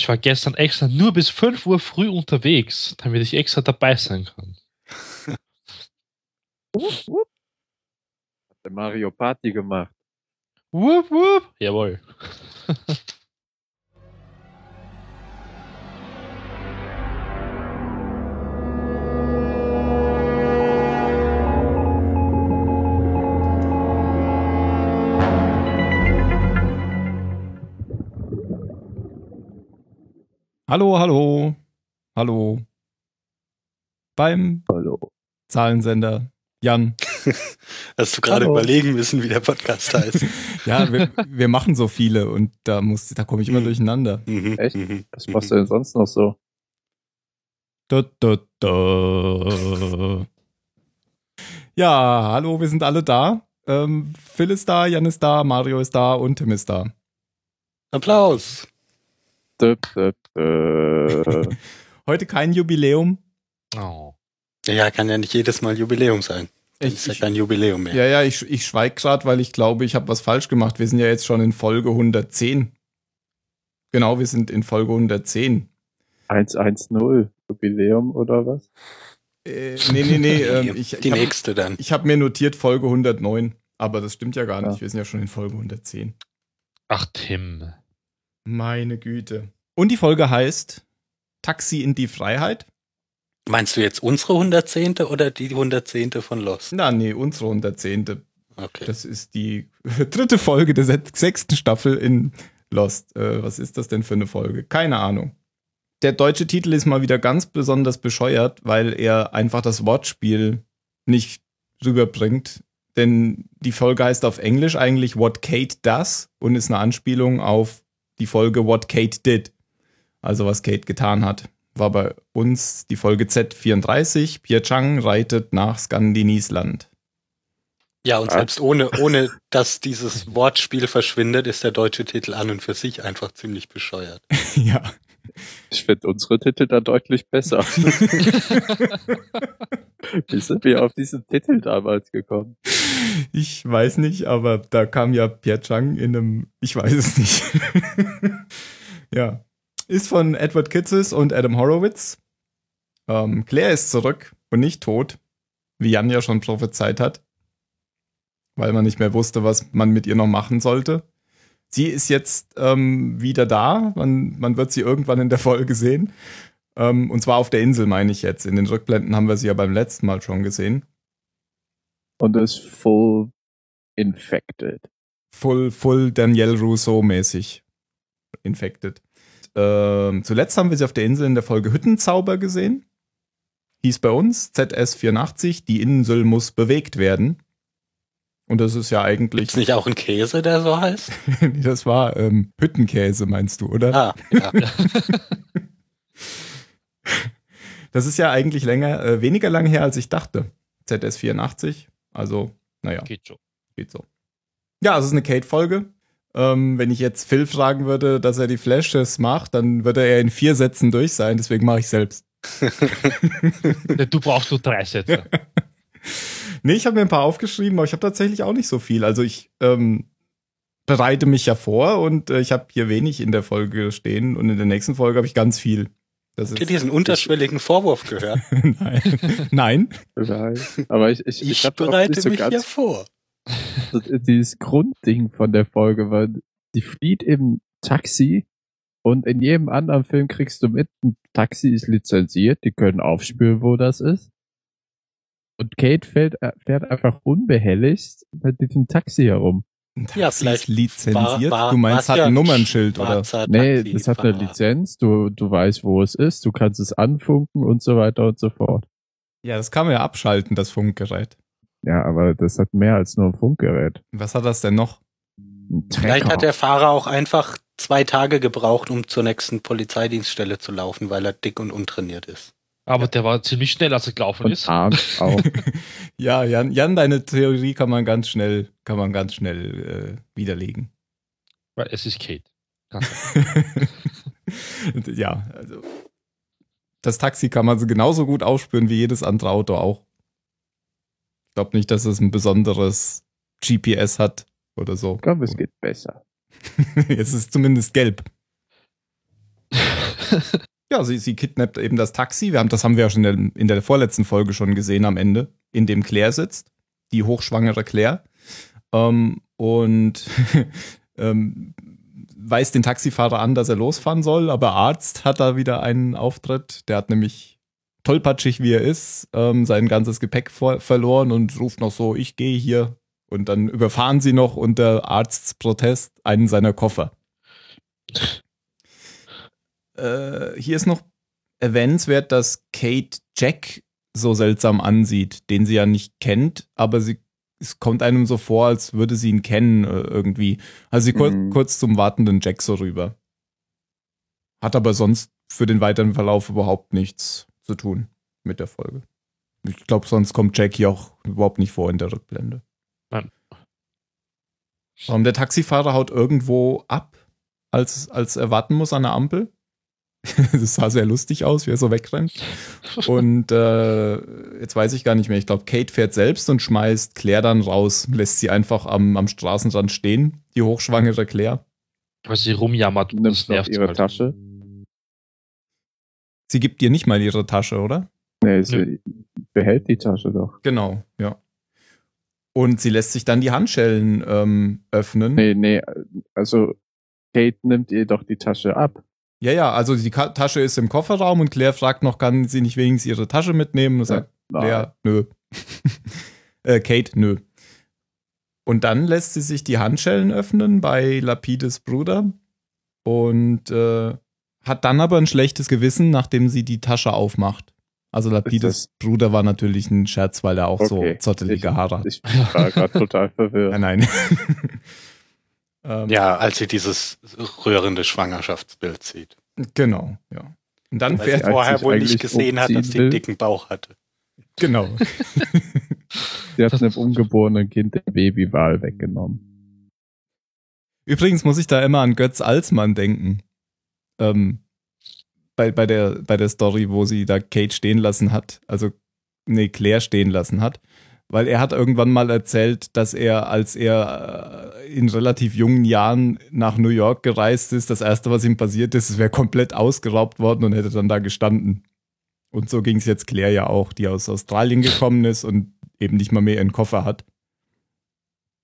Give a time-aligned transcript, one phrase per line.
[0.00, 4.24] Ich war gestern extra nur bis 5 Uhr früh unterwegs, damit ich extra dabei sein
[4.24, 4.56] kann.
[8.48, 9.92] Hat der Mario Party gemacht.
[10.72, 11.52] Wupp, wupp.
[11.58, 12.00] Jawohl.
[30.70, 31.54] Hallo, hallo.
[32.16, 32.60] Hallo.
[34.16, 35.10] Beim Hallo.
[35.48, 36.30] Zahlensender
[36.62, 36.94] Jan.
[37.98, 40.24] Hast du gerade überlegen müssen, wie der Podcast heißt?
[40.66, 43.64] Ja, wir, wir machen so viele und da muss, da komme ich immer Hm.
[43.64, 44.20] durcheinander.
[44.26, 44.76] Mhm, Echt?
[44.76, 46.36] mhm, Was machst du denn sonst noch so?
[47.88, 50.26] Da, da, da.
[51.74, 53.40] Ja, hallo, wir sind alle da.
[53.66, 56.84] Ähm, Phil ist da, Jan ist da, Mario ist da und Tim ist da.
[57.90, 58.68] Applaus.
[59.60, 61.42] Dö, dö, dö.
[62.06, 63.18] Heute kein Jubiläum.
[63.76, 64.14] Oh.
[64.66, 66.48] Ja, kann ja nicht jedes Mal Jubiläum sein.
[66.80, 67.94] Ich- ist ja ich- kein Jubiläum mehr.
[67.94, 70.78] Ja, ja, ich, ich schweige gerade, weil ich glaube, ich habe was falsch gemacht.
[70.78, 72.72] Wir sind ja jetzt schon in Folge 110.
[73.92, 75.68] Genau, wir sind in Folge 110.
[76.28, 78.70] 110 Jubiläum oder was?
[79.46, 80.42] Äh, nee, nee, nee.
[80.44, 81.76] ähm, ich Die ich habe nächste dann.
[81.76, 83.54] hab mir notiert Folge 109.
[83.78, 84.76] Aber das stimmt ja gar nicht.
[84.76, 84.80] Ja.
[84.82, 86.14] Wir sind ja schon in Folge 110.
[86.88, 87.72] Ach, Tim.
[88.44, 89.48] Meine Güte.
[89.80, 90.84] Und die Folge heißt
[91.40, 92.66] Taxi in die Freiheit.
[93.48, 94.98] Meinst du jetzt unsere 110.
[94.98, 96.20] oder die 110.
[96.20, 96.74] von Lost?
[96.74, 98.20] Na, nee, unsere 110.
[98.56, 98.84] Okay.
[98.84, 99.70] Das ist die
[100.10, 102.32] dritte Folge der se- sechsten Staffel in
[102.70, 103.16] Lost.
[103.16, 104.64] Äh, was ist das denn für eine Folge?
[104.64, 105.34] Keine Ahnung.
[106.02, 110.62] Der deutsche Titel ist mal wieder ganz besonders bescheuert, weil er einfach das Wortspiel
[111.06, 111.42] nicht
[111.82, 112.62] rüberbringt.
[112.98, 117.82] Denn die Folge heißt auf Englisch eigentlich What Kate Does und ist eine Anspielung auf
[118.18, 119.54] die Folge What Kate Did.
[120.22, 121.48] Also was Kate getan hat.
[121.74, 124.42] War bei uns die Folge Z34.
[124.42, 126.90] Pierre Chang reitet nach Skandiniesland.
[128.06, 128.34] Ja, und Was?
[128.34, 133.04] selbst ohne, ohne dass dieses Wortspiel verschwindet, ist der deutsche Titel an und für sich
[133.04, 134.22] einfach ziemlich bescheuert.
[134.54, 134.82] ja.
[135.70, 137.58] Ich finde unsere Titel da deutlich besser.
[140.28, 142.56] Wie sind wir auf diesen Titel damals gekommen?
[143.32, 147.42] Ich weiß nicht, aber da kam ja Pierre Chang in einem, ich weiß es nicht.
[149.14, 149.44] ja.
[149.90, 152.22] Ist von Edward Kitzes und Adam Horowitz.
[153.08, 155.18] Ähm, Claire ist zurück und nicht tot,
[155.80, 157.24] wie Jan ja schon prophezeit hat,
[158.54, 161.02] weil man nicht mehr wusste, was man mit ihr noch machen sollte.
[161.70, 163.92] Sie ist jetzt ähm, wieder da.
[163.96, 166.12] Man, man wird sie irgendwann in der Folge sehen.
[166.76, 168.46] Ähm, und zwar auf der Insel, meine ich jetzt.
[168.46, 170.86] In den Rückblenden haben wir sie ja beim letzten Mal schon gesehen.
[172.20, 173.32] Und ist full
[173.96, 174.88] infected.
[175.34, 177.64] Full, full Danielle Rousseau-mäßig
[178.44, 179.02] infected.
[179.54, 182.86] Ähm, zuletzt haben wir sie auf der Insel in der Folge Hüttenzauber gesehen.
[183.82, 187.42] Hieß bei uns ZS84, die Insel muss bewegt werden.
[188.46, 189.42] Und das ist ja eigentlich.
[189.42, 191.12] Gibt's nicht auch einen Käse, der so heißt?
[191.62, 193.94] Das war ähm, Hüttenkäse, meinst du, oder?
[193.94, 194.50] Ah, ja.
[197.92, 200.52] Das ist ja eigentlich länger, äh, weniger lang her, als ich dachte.
[200.88, 201.86] ZS84.
[202.12, 203.02] Also, naja.
[203.02, 203.38] Geht schon.
[203.76, 204.04] Geht so.
[204.82, 205.86] Ja, es ist eine Kate-Folge.
[206.34, 210.20] Ähm, wenn ich jetzt Phil fragen würde, dass er die Flashes macht, dann würde er
[210.20, 211.36] in vier Sätzen durch sein.
[211.36, 212.24] Deswegen mache ich selbst.
[214.10, 215.24] Du brauchst nur drei Sätze.
[216.62, 219.04] Nee, ich habe mir ein paar aufgeschrieben, aber ich habe tatsächlich auch nicht so viel.
[219.04, 220.04] Also ich ähm,
[220.86, 224.50] bereite mich ja vor und äh, ich habe hier wenig in der Folge stehen und
[224.50, 225.88] in der nächsten Folge habe ich ganz viel.
[226.36, 228.40] Das Habt ihr diesen unterschwelligen Vorwurf gehört?
[228.50, 229.48] Nein.
[229.50, 229.88] Nein.
[230.16, 230.60] Nein.
[230.88, 233.04] Aber ich, ich, Ich, ich, bereite so mich hier vor.
[233.92, 236.40] Dieses Grundding von der Folge, weil
[236.74, 238.46] die flieht im Taxi
[239.02, 243.62] und in jedem anderen Film kriegst du mit, ein Taxi ist lizenziert, die können aufspüren,
[243.62, 244.30] wo das ist.
[245.58, 249.64] Und Kate fährt, äh, fährt einfach unbehelligt mit diesem Taxi herum.
[249.96, 251.14] Ja, Taxi vielleicht ist lizenziert.
[251.16, 253.22] war- war- du meinst, hat ja ein Nummernschild, oder?
[253.48, 254.38] Nee, das hat eine.
[254.46, 258.38] Lizenz, du, du weißt, wo es ist, du kannst es anfunken und so weiter und
[258.38, 258.86] so fort.
[259.44, 261.36] Ja, das kann man ja abschalten, das Funkgerät.
[261.82, 264.02] Ja, aber das hat mehr als nur ein Funkgerät.
[264.12, 265.00] Was hat das denn noch?
[265.92, 271.10] Vielleicht hat der Fahrer auch einfach zwei Tage gebraucht, um zur nächsten Polizeidienststelle zu laufen,
[271.10, 272.54] weil er dick und untrainiert ist.
[272.86, 274.68] Aber der war ziemlich schnell, als er gelaufen und ist.
[274.68, 275.40] Arm auch.
[276.16, 280.90] Ja, Jan, Jan, deine Theorie kann man ganz schnell, kann man ganz schnell äh, widerlegen.
[281.76, 282.44] Weil es ist Kate.
[285.06, 285.82] Ja, also
[287.02, 290.04] das Taxi kann man so genauso gut aufspüren wie jedes andere Auto auch.
[291.50, 293.24] Ich glaube nicht, dass es ein besonderes
[293.60, 295.18] GPS hat oder so.
[295.20, 296.24] Komm, es geht besser.
[297.08, 298.22] es ist zumindest gelb.
[300.92, 302.50] Ja, sie, sie kidnappt eben das Taxi.
[302.50, 305.04] Wir haben, das haben wir ja schon in der, in der vorletzten Folge schon gesehen
[305.04, 306.72] am Ende, in dem Claire sitzt,
[307.12, 308.24] die hochschwangere Claire.
[308.92, 310.26] Ähm, und
[311.16, 311.74] ähm,
[312.36, 316.88] weist den Taxifahrer an, dass er losfahren soll, aber Arzt hat da wieder einen Auftritt.
[316.88, 317.59] Der hat nämlich
[318.02, 322.36] tollpatschig wie er ist, ähm, sein ganzes Gepäck vor, verloren und ruft noch so, ich
[322.36, 322.96] gehe hier.
[323.30, 327.12] Und dann überfahren sie noch unter Arztsprotest einen seiner Koffer.
[329.96, 331.02] Äh, hier ist noch
[331.60, 333.82] erwähnenswert, dass Kate Jack
[334.16, 337.18] so seltsam ansieht, den sie ja nicht kennt, aber sie,
[337.60, 340.58] es kommt einem so vor, als würde sie ihn kennen äh, irgendwie.
[340.90, 341.50] Also sie kur Mhm.
[341.50, 343.16] kurz zum wartenden Jack so rüber.
[344.62, 348.08] Hat aber sonst für den weiteren Verlauf überhaupt nichts zu tun
[348.42, 349.02] mit der Folge.
[349.62, 352.62] Ich glaube, sonst kommt Jack hier auch überhaupt nicht vor in der Rückblende.
[353.10, 353.30] Nein.
[355.06, 357.16] Ähm, der Taxifahrer haut irgendwo ab,
[357.70, 359.52] als, als er warten muss an der Ampel.
[360.52, 362.32] das sah sehr lustig aus, wie er so wegrennt.
[363.06, 364.16] Und äh,
[364.60, 365.38] jetzt weiß ich gar nicht mehr.
[365.38, 369.28] Ich glaube, Kate fährt selbst und schmeißt Claire dann raus, lässt sie einfach am, am
[369.28, 371.64] Straßenrand stehen, die hochschwangere Claire.
[372.24, 373.96] Weil sie rumjammert und Nimmt das nervt ihre halt.
[373.96, 374.34] Tasche.
[376.50, 378.10] Sie gibt dir nicht mal ihre Tasche, oder?
[378.42, 379.00] Nee, sie
[379.52, 380.60] behält die Tasche doch.
[380.62, 381.40] Genau, ja.
[382.52, 385.36] Und sie lässt sich dann die Handschellen ähm, öffnen.
[385.36, 385.80] Nee, nee,
[386.34, 386.74] also
[387.32, 389.04] Kate nimmt ihr doch die Tasche ab.
[389.40, 392.60] Ja, ja, also die Ka Tasche ist im Kofferraum und Claire fragt noch, kann sie
[392.60, 394.00] nicht wenigstens ihre Tasche mitnehmen?
[394.00, 394.62] Und sagt Nein.
[394.62, 395.24] Claire, nö.
[396.64, 397.36] äh, Kate, nö.
[398.64, 402.32] Und dann lässt sie sich die Handschellen öffnen bei Lapides Bruder
[403.04, 404.16] und äh,
[404.64, 407.72] hat dann aber ein schlechtes Gewissen, nachdem sie die Tasche aufmacht.
[408.12, 411.12] Also Lapides Bruder war natürlich ein Scherz, weil er auch Okay.
[411.14, 412.06] so zottelige Haare hat.
[412.06, 413.78] Ich war gerade total verwirrt.
[413.78, 414.08] Nein, nein.
[415.84, 417.18] ähm, Ja, als sie dieses
[417.64, 419.36] rührende Schwangerschaftsbild sieht.
[419.74, 420.42] Genau, ja.
[420.90, 423.36] Und dann Weil sie fährt, als vorher wohl nicht gesehen hat, dass sie einen dicken
[423.36, 423.94] Bauch hatte.
[424.58, 424.88] genau.
[426.56, 429.88] Sie hat einem ungeborenen Kind den Babywahl weggenommen.
[431.06, 433.42] Übrigens muss ich da immer an Götz Alsmann denken.
[434.20, 434.60] Ähm,
[435.56, 438.92] bei, bei, der, bei der Story, wo sie da Kate stehen lassen hat, also
[439.46, 440.80] nee, Claire stehen lassen hat.
[441.28, 446.38] Weil er hat irgendwann mal erzählt, dass er, als er äh, in relativ jungen Jahren
[446.50, 450.40] nach New York gereist ist, das erste, was ihm passiert ist, es wäre komplett ausgeraubt
[450.40, 451.84] worden und hätte dann da gestanden.
[452.50, 456.16] Und so ging es jetzt Claire ja auch, die aus Australien gekommen ist und eben
[456.16, 457.24] nicht mal mehr ihren Koffer hat.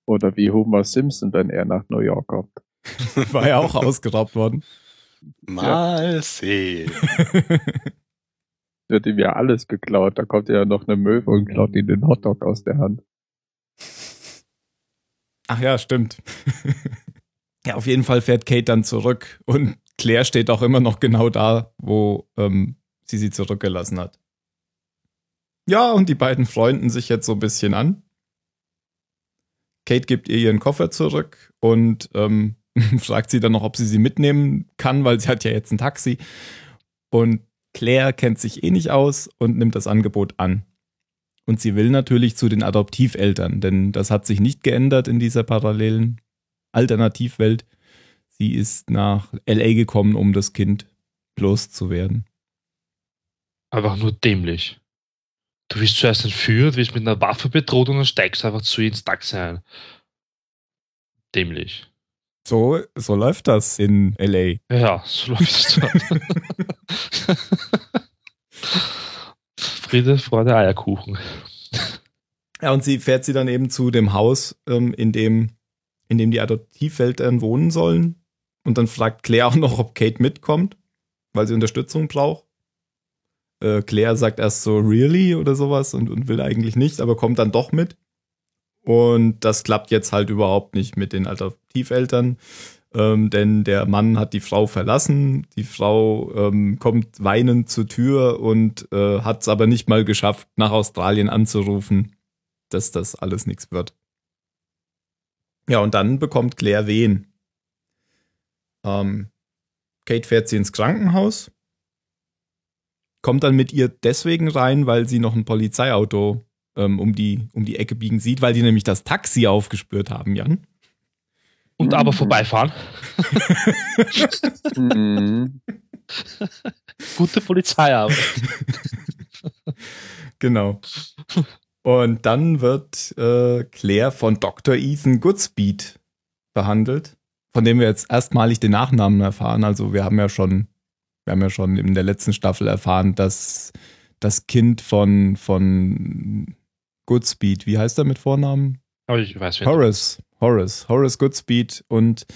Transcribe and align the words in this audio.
Oder 0.07 0.37
wie 0.37 0.51
Homer 0.51 0.83
Simpson, 0.83 1.33
wenn 1.33 1.51
er 1.51 1.67
nach 1.67 1.85
New 1.89 2.01
York 2.01 2.27
kommt. 2.27 2.51
War 3.33 3.47
ja 3.47 3.59
auch 3.59 3.75
ausgeraubt 3.75 4.35
worden. 4.35 4.65
Mal 5.43 6.23
sehen. 6.23 6.91
Wird 8.89 9.07
ihm 9.07 9.19
ja 9.19 9.33
alles 9.33 9.67
geklaut. 9.67 10.19
Da 10.19 10.25
kommt 10.25 10.49
ja 10.49 10.65
noch 10.65 10.87
eine 10.87 10.97
Möwe 10.97 11.31
und 11.31 11.47
klaut 11.47 11.75
ihm 11.75 11.87
den 11.87 12.07
Hotdog 12.07 12.45
aus 12.45 12.63
der 12.63 12.79
Hand. 12.79 13.03
Ach 15.49 15.61
ja, 15.61 15.79
stimmt. 15.79 16.23
ja, 17.67 17.75
auf 17.75 17.87
jeden 17.87 18.05
Fall 18.05 18.21
fährt 18.21 18.47
Kate 18.47 18.65
dann 18.65 18.85
zurück 18.85 19.41
und 19.47 19.79
Claire 19.99 20.25
steht 20.25 20.51
auch 20.51 20.63
immer 20.63 20.81
noch 20.81 21.01
genau 21.01 21.31
da, 21.31 21.73
wo 21.79 22.29
ähm, 22.37 22.77
sie 23.05 23.19
sie 23.19 23.31
zurückgelassen 23.31 23.99
hat. 23.99 24.21
Ja, 25.69 25.93
und 25.93 26.09
die 26.09 26.15
beiden 26.15 26.47
freunden 26.47 26.91
sich 26.91 27.09
jetzt 27.09 27.27
so 27.27 27.33
ein 27.33 27.39
bisschen 27.39 27.75
an. 27.75 28.03
Kate 29.85 30.07
gibt 30.07 30.29
ihr 30.29 30.39
ihren 30.39 30.61
Koffer 30.61 30.91
zurück 30.91 31.53
und 31.61 32.11
ähm, 32.15 32.57
fragt 32.99 33.31
sie 33.31 33.41
dann 33.41 33.53
noch, 33.53 33.63
ob 33.63 33.77
sie 33.77 33.87
sie 33.87 33.99
mitnehmen 33.99 34.69
kann, 34.77 35.05
weil 35.05 35.21
sie 35.21 35.29
hat 35.29 35.45
ja 35.45 35.51
jetzt 35.51 35.73
ein 35.73 35.79
Taxi. 35.79 36.19
Und 37.11 37.41
Claire 37.73 38.13
kennt 38.13 38.39
sich 38.39 38.63
eh 38.63 38.71
nicht 38.71 38.91
aus 38.91 39.29
und 39.39 39.57
nimmt 39.57 39.75
das 39.75 39.87
Angebot 39.87 40.35
an. 40.39 40.65
Und 41.47 41.61
sie 41.61 41.77
will 41.77 41.91
natürlich 41.91 42.37
zu 42.37 42.49
den 42.49 42.63
Adoptiveltern, 42.63 43.61
denn 43.61 43.93
das 43.93 44.11
hat 44.11 44.27
sich 44.27 44.41
nicht 44.41 44.63
geändert 44.63 45.07
in 45.09 45.21
dieser 45.21 45.45
parallelen 45.45 46.21
Alternativwelt. 46.73 47.65
Sie 48.29 48.55
ist 48.55 48.91
nach 48.91 49.33
LA 49.47 49.75
gekommen, 49.75 50.17
um 50.17 50.33
das 50.33 50.53
Kind 50.53 50.87
loszuwerden. 51.39 52.27
Einfach 53.71 53.97
nur 53.97 54.13
dämlich. 54.13 54.81
Du 55.69 55.81
wirst 55.81 55.97
zuerst 55.97 56.25
entführt, 56.25 56.77
wirst 56.77 56.95
mit 56.95 57.07
einer 57.07 57.21
Waffe 57.21 57.49
bedroht 57.49 57.89
und 57.89 57.97
dann 57.97 58.05
steigst 58.05 58.43
du 58.43 58.49
einfach 58.49 58.63
zu 58.63 58.81
ihr 58.83 58.89
ins 58.89 59.05
Taxi 59.05 59.37
ein. 59.37 59.63
Dämlich. 61.35 61.87
So, 62.47 62.79
so 62.95 63.17
läuft 63.17 63.49
das 63.49 63.81
in 63.81 64.15
LA. 64.21 64.61
Ja, 64.71 65.03
so 65.05 65.33
läuft 65.33 65.51
es 65.51 65.81
dort. 65.81 66.01
Friede, 69.59 70.17
Freude, 70.19 70.55
Eierkuchen. 70.55 71.19
Ja, 72.63 72.71
und 72.71 72.85
sie 72.85 73.01
fährt 73.01 73.25
sie 73.25 73.33
dann 73.33 73.49
eben 73.49 73.69
zu 73.69 73.91
dem 73.91 74.13
Haus, 74.13 74.57
ähm, 74.69 74.95
in, 74.95 75.11
dem, 75.11 75.57
in 76.09 76.19
dem 76.19 76.31
die 76.31 76.41
Adoptiveltern 76.41 77.41
wohnen 77.41 77.73
sollen. 77.73 78.25
Und 78.65 78.79
dann 78.79 78.87
fragt 78.87 79.25
Claire 79.25 79.49
auch 79.49 79.57
noch, 79.57 79.81
ob 79.81 79.97
Kate 79.97 80.23
mitkommt, 80.23 80.77
weil 81.33 81.49
sie 81.49 81.55
Unterstützung 81.55 82.07
braucht. 82.07 82.45
Äh, 83.61 83.83
Claire 83.83 84.17
sagt 84.17 84.39
erst 84.39 84.63
so, 84.63 84.79
really 84.79 85.35
oder 85.35 85.57
sowas 85.57 85.95
und, 85.95 86.09
und 86.09 86.29
will 86.29 86.41
eigentlich 86.41 86.77
nicht, 86.77 87.01
aber 87.01 87.17
kommt 87.17 87.41
dann 87.41 87.51
doch 87.51 87.73
mit. 87.73 87.97
Und 88.87 89.41
das 89.41 89.65
klappt 89.65 89.91
jetzt 89.91 90.13
halt 90.13 90.31
überhaupt 90.31 90.77
nicht 90.77 90.97
mit 90.97 91.13
den 91.13 91.27
Adoptiveltern, 91.27 92.39
ähm, 92.95 93.31
denn 93.31 93.65
der 93.65 93.85
Mann 93.85 94.17
hat 94.17 94.33
die 94.33 94.41
Frau 94.41 94.69
verlassen. 94.69 95.49
Die 95.57 95.65
Frau 95.65 96.33
ähm, 96.37 96.79
kommt 96.79 97.09
weinend 97.19 97.69
zur 97.69 97.89
Tür 97.89 98.39
und 98.39 98.87
äh, 98.93 99.23
hat 99.23 99.43
es 99.43 99.49
aber 99.49 99.67
nicht 99.67 99.89
mal 99.89 100.05
geschafft, 100.05 100.47
nach 100.55 100.71
Australien 100.71 101.29
anzurufen, 101.29 102.15
dass 102.69 102.93
das 102.93 103.17
alles 103.17 103.49
nichts 103.49 103.73
wird. 103.73 103.93
Ja, 105.69 105.81
und 105.81 105.95
dann 105.95 106.21
bekommt 106.21 106.57
Claire 106.57 106.87
Wehen. 106.87 107.27
Ähm, 108.85 109.31
Kate 110.05 110.29
fährt 110.29 110.49
sie 110.49 110.59
ins 110.59 110.73
Krankenhaus, 110.73 111.51
kommt 113.21 113.43
dann 113.43 113.57
mit 113.57 113.73
ihr 113.73 113.89
deswegen 113.89 114.47
rein, 114.47 114.87
weil 114.87 115.09
sie 115.09 115.19
noch 115.19 115.35
ein 115.35 115.45
Polizeiauto 115.45 116.47
ähm, 116.77 116.99
um, 117.01 117.15
die, 117.15 117.49
um 117.53 117.65
die 117.65 117.79
Ecke 117.79 117.95
biegen 117.95 118.21
sieht, 118.21 118.41
weil 118.43 118.53
die 118.55 118.63
nämlich 118.63 118.85
das 118.85 119.05
Taxi 119.05 119.47
aufgespürt 119.47 120.11
haben, 120.11 120.37
Jan. 120.37 120.67
Und 121.79 121.89
Mhm. 121.89 121.95
aber 121.95 122.13
vorbeifahren. 122.13 122.73
Mhm. 124.77 125.61
Gute 127.17 127.41
Polizeiarbeit. 127.41 128.17
Genau. 130.39 130.81
Und 131.83 132.27
dann 132.27 132.61
wird 132.61 133.17
äh, 133.17 133.65
Claire 133.65 134.13
von 134.13 134.39
Dr. 134.41 134.75
Ethan 134.75 135.21
Goodspeed 135.21 135.99
behandelt, 136.53 137.17
von 137.55 137.65
dem 137.65 137.79
wir 137.81 137.87
jetzt 137.87 138.11
erstmalig 138.11 138.61
den 138.61 138.73
Nachnamen 138.73 139.21
erfahren. 139.21 139.65
Also 139.65 139.93
wir 139.95 140.05
haben 140.05 140.19
ja 140.19 140.29
schon 140.29 140.69
Wir 141.25 141.33
haben 141.33 141.41
ja 141.43 141.51
schon 141.51 141.77
in 141.79 141.95
der 141.95 142.03
letzten 142.03 142.33
Staffel 142.33 142.69
erfahren, 142.69 143.15
dass 143.15 143.73
das 144.21 144.47
Kind 144.47 144.81
von, 144.81 145.37
von 145.37 146.55
Goodspeed, 147.07 147.67
wie 147.67 147.79
heißt 147.79 147.99
er 147.99 148.05
mit 148.05 148.19
Vornamen? 148.19 148.83
Aber 149.07 149.19
ich 149.19 149.39
weiß 149.39 149.61
nicht. 149.61 149.69
Horace. 149.69 150.23
Horace. 150.41 150.89
Horace 150.89 151.19
Goodspeed 151.19 151.85
und 151.89 152.27